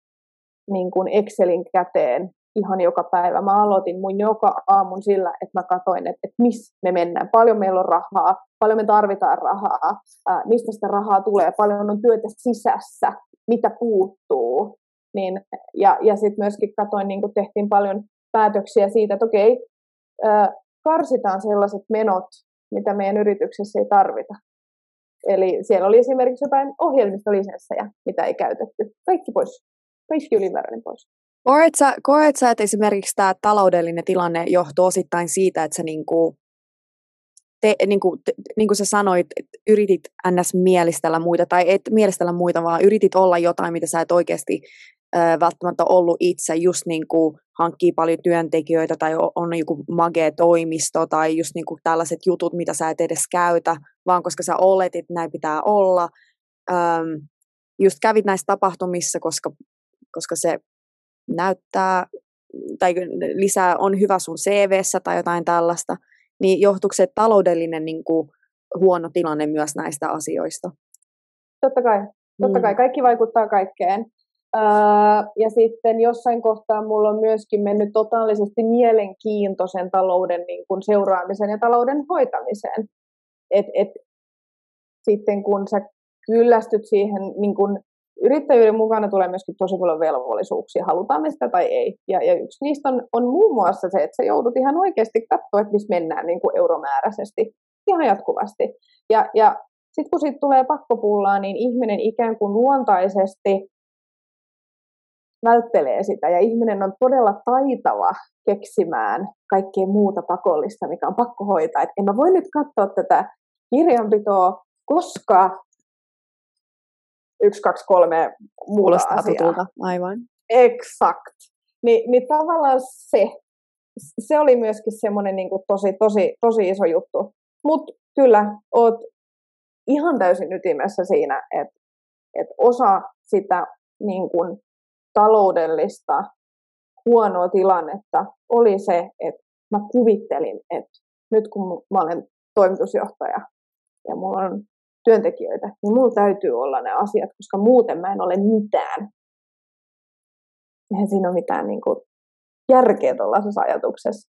niin 0.71 0.91
kun 0.91 1.09
Excelin 1.09 1.65
käteen 1.73 2.31
ihan 2.57 2.81
joka 2.81 3.05
päivä. 3.05 3.43
Mä 3.43 3.63
aloitin 3.63 4.01
mun 4.01 4.19
joka 4.19 4.55
aamun 4.67 5.03
sillä, 5.03 5.33
että 5.43 5.61
mä 5.61 5.63
katsoin, 5.63 6.07
että, 6.07 6.19
että 6.23 6.43
missä 6.43 6.77
me 6.83 6.93
mennään, 6.93 7.29
paljon 7.33 7.59
meillä 7.59 7.81
on 7.81 7.85
rahaa, 7.85 8.37
paljon 8.59 8.77
me 8.77 8.85
tarvitaan 8.85 9.39
rahaa, 9.39 10.01
ää, 10.29 10.43
mistä 10.47 10.73
sitä 10.73 10.87
rahaa 10.89 11.23
tulee, 11.23 11.53
paljon 11.57 11.91
on 11.91 12.03
työtä 12.03 12.29
sisässä, 12.29 13.13
mitä 13.47 13.71
puuttuu. 13.81 14.79
Niin, 15.15 15.41
ja 15.75 15.99
ja 16.01 16.17
sitten 16.17 16.45
myöskin 16.45 16.75
katsoin, 16.77 17.09
niin 17.09 17.21
kun 17.21 17.35
tehtiin 17.35 17.69
paljon 17.69 18.03
päätöksiä 18.33 18.89
siitä, 18.89 19.15
että 19.15 19.27
okei, 19.27 19.67
ää, 20.25 20.53
karsitaan 20.85 21.41
sellaiset 21.41 21.83
menot, 21.89 22.25
mitä 22.75 22.95
meidän 22.95 23.17
yrityksessä 23.17 23.79
ei 23.79 23.87
tarvita. 23.87 24.35
Eli 25.29 25.59
siellä 25.63 25.89
oli 25.89 25.99
esimerkiksi 25.99 26.45
jotain 26.45 26.75
ohjelmistolisenssejä, 26.79 27.91
mitä 28.07 28.25
ei 28.25 28.35
käytetty. 28.35 28.93
Kaikki 29.07 29.33
pois. 29.33 29.65
Kaikki 30.09 30.37
ylimääräinen 30.37 30.83
pois. 30.83 31.09
Koet 31.45 31.75
sä, 31.79 31.95
koet 32.03 32.37
sä, 32.37 32.51
että 32.51 32.65
esimerkiksi 32.65 33.13
tämä 33.17 33.35
taloudellinen 33.41 34.05
tilanne 34.05 34.45
johtuu 34.49 34.85
osittain 34.85 35.29
siitä, 35.29 35.65
että 35.65 35.77
sä 35.77 35.83
niinku, 35.83 36.37
te, 37.61 37.75
niin 37.87 38.01
kuin, 38.01 38.21
te, 38.25 38.33
niin 38.57 38.69
kuin 38.69 38.77
sä 38.77 38.85
sanoit, 38.85 39.27
että 39.37 39.59
yritit 39.67 40.01
ns. 40.31 40.55
mielistellä 40.55 41.19
muita, 41.19 41.47
tai 41.47 41.65
et 41.67 41.83
mielistellä 41.91 42.33
muita, 42.33 42.63
vaan 42.63 42.83
yritit 42.83 43.15
olla 43.15 43.39
jotain, 43.39 43.73
mitä 43.73 43.87
sä 43.87 44.01
et 44.01 44.13
oikeasti 44.13 44.61
ö, 45.17 45.19
välttämättä 45.19 45.85
ollut 45.85 46.17
itse, 46.21 46.55
just 46.55 46.83
niin 46.87 47.09
kuin 47.09 47.35
hankkii 47.59 47.93
paljon 47.93 48.19
työntekijöitä, 48.25 48.95
tai 48.99 49.13
on, 49.35 49.59
joku 49.59 49.85
magee-toimisto, 49.91 51.07
tai 51.07 51.37
just 51.37 51.55
niin 51.55 51.67
kuin 51.67 51.81
tällaiset 51.83 52.19
jutut, 52.27 52.53
mitä 52.53 52.75
sä 52.75 52.91
et 52.91 53.01
edes 53.01 53.29
käytä, 53.31 53.77
vaan 54.07 54.23
koska 54.23 54.43
sä 54.43 54.57
oletit, 54.57 54.99
että 54.99 55.15
näin 55.15 55.31
pitää 55.31 55.63
olla. 55.63 56.09
Öm, 56.71 57.29
just 57.83 57.97
kävit 58.03 58.25
näissä 58.25 58.45
tapahtumissa, 58.47 59.21
koska, 59.21 59.51
koska 60.13 60.37
se 60.37 60.59
näyttää 61.37 62.07
tai 62.79 62.95
lisää 63.35 63.77
on 63.79 64.01
hyvä 64.01 64.19
sun 64.19 64.37
CVssä 64.37 65.01
tai 65.01 65.17
jotain 65.17 65.45
tällaista, 65.45 65.97
niin 66.41 66.61
johtuuko 66.61 66.93
se 66.93 67.07
taloudellinen 67.15 67.85
niin 67.85 68.05
kuin, 68.05 68.29
huono 68.81 69.11
tilanne 69.13 69.47
myös 69.47 69.77
näistä 69.77 70.09
asioista? 70.09 70.71
Totta 71.61 71.83
kai, 71.83 72.07
totta 72.41 72.61
kai. 72.61 72.73
Mm. 72.73 72.77
Kaikki 72.77 73.03
vaikuttaa 73.03 73.49
kaikkeen. 73.49 74.07
Öö, 74.57 74.63
ja 75.37 75.51
sitten 75.51 76.01
jossain 76.01 76.43
kohtaa 76.43 76.87
mulla 76.87 77.11
on 77.11 77.21
myöskin 77.21 77.61
mennyt 77.61 77.89
totaalisesti 77.93 78.63
mielenkiintoisen 78.63 79.91
talouden 79.91 80.45
niin 80.47 80.65
kuin 80.69 80.83
seuraamisen 80.83 81.51
ja 81.51 81.59
talouden 81.59 82.05
hoitamiseen. 82.09 82.85
Et, 83.51 83.67
et, 83.75 83.89
sitten 85.03 85.43
kun 85.43 85.69
sä 85.69 85.81
kyllästyt 86.27 86.85
siihen 86.85 87.23
niin 87.41 87.55
kuin 87.55 87.81
yrittäjyyden 88.23 88.77
mukana 88.77 89.09
tulee 89.09 89.29
myöskin 89.29 89.55
tosi 89.59 89.77
paljon 89.81 90.01
velvollisuuksia, 90.01 90.85
halutaan 90.85 91.23
me 91.23 91.31
sitä 91.31 91.49
tai 91.49 91.65
ei. 91.65 91.97
Ja, 92.09 92.23
ja 92.23 92.35
yksi 92.35 92.65
niistä 92.65 92.89
on, 92.89 93.03
on 93.13 93.25
muun 93.25 93.55
muassa 93.55 93.89
se, 93.91 94.03
että 94.03 94.17
sä 94.17 94.23
joudut 94.23 94.57
ihan 94.57 94.77
oikeasti 94.77 95.27
katsoa, 95.31 95.61
että 95.61 95.73
missä 95.73 95.95
mennään 95.95 96.27
niin 96.27 96.41
kuin 96.41 96.57
euromääräisesti 96.57 97.53
ihan 97.87 98.07
jatkuvasti. 98.07 98.75
Ja, 99.11 99.31
ja 99.35 99.57
sitten 99.93 100.11
kun 100.11 100.21
siitä 100.21 100.39
tulee 100.41 100.65
pakkopullaa, 100.65 101.39
niin 101.39 101.57
ihminen 101.57 102.01
ikään 102.01 102.39
kuin 102.39 102.53
luontaisesti 102.53 103.73
välttelee 105.47 106.03
sitä 106.03 106.29
ja 106.29 106.39
ihminen 106.39 106.83
on 106.83 106.93
todella 107.01 107.41
taitava 107.45 108.11
keksimään 108.51 109.29
kaikkea 109.51 109.87
muuta 109.87 110.23
pakollista, 110.23 110.89
mikä 110.89 111.09
on 111.09 111.15
pakko 111.15 111.45
hoitaa. 111.45 111.83
Et 111.83 111.91
en 111.97 112.05
mä 112.05 112.17
voi 112.17 112.31
nyt 112.31 112.45
katsoa 112.53 112.95
tätä 112.95 113.31
kirjanpitoa, 113.75 114.63
koska 114.85 115.63
yksi, 117.43 117.63
kaksi, 117.63 117.85
kolme 117.87 118.35
muuta 118.67 118.97
asiaa. 119.11 119.37
Tutulta. 119.39 119.67
aivan. 119.81 120.19
Exakt. 120.51 121.37
Ni, 121.83 122.05
niin 122.09 122.27
tavallaan 122.29 122.81
se, 122.81 123.31
se 124.21 124.39
oli 124.39 124.57
myöskin 124.57 125.01
semmoinen 125.01 125.37
niin 125.37 125.51
kuin 125.51 125.63
tosi, 125.67 125.93
tosi, 125.99 126.35
tosi 126.41 126.69
iso 126.69 126.85
juttu. 126.85 127.35
Mutta 127.65 127.93
kyllä, 128.15 128.59
oot 128.75 128.95
ihan 129.87 130.19
täysin 130.19 130.53
ytimessä 130.53 131.05
siinä, 131.05 131.43
että 131.61 131.81
et 132.35 132.47
osa 132.59 133.03
sitä 133.25 133.67
niin 134.01 134.31
kuin, 134.31 134.59
taloudellista 135.13 136.23
huonoa 137.07 137.49
tilannetta 137.49 138.27
oli 138.49 138.79
se, 138.79 139.11
että 139.21 139.43
mä 139.71 139.81
kuvittelin, 139.93 140.61
että 140.71 140.99
nyt 141.31 141.49
kun 141.49 141.83
mä 141.91 142.01
olen 142.01 142.29
toimitusjohtaja 142.55 143.39
ja 144.09 144.17
mulla 144.17 144.39
on 144.39 144.63
työntekijöitä, 145.05 145.67
niin 145.67 145.95
mulla 145.95 146.15
täytyy 146.15 146.63
olla 146.63 146.81
ne 146.81 146.91
asiat, 146.93 147.31
koska 147.37 147.59
muuten 147.59 147.99
mä 147.99 148.13
en 148.13 148.21
ole 148.21 148.35
mitään. 148.37 149.09
Eihän 150.91 151.09
siinä 151.09 151.29
ole 151.29 151.35
mitään 151.35 151.67
niin 151.67 151.81
kuin, 151.81 151.97
järkeä 152.73 153.15
tuollaisessa 153.15 153.61
ajatuksessa. 153.61 154.29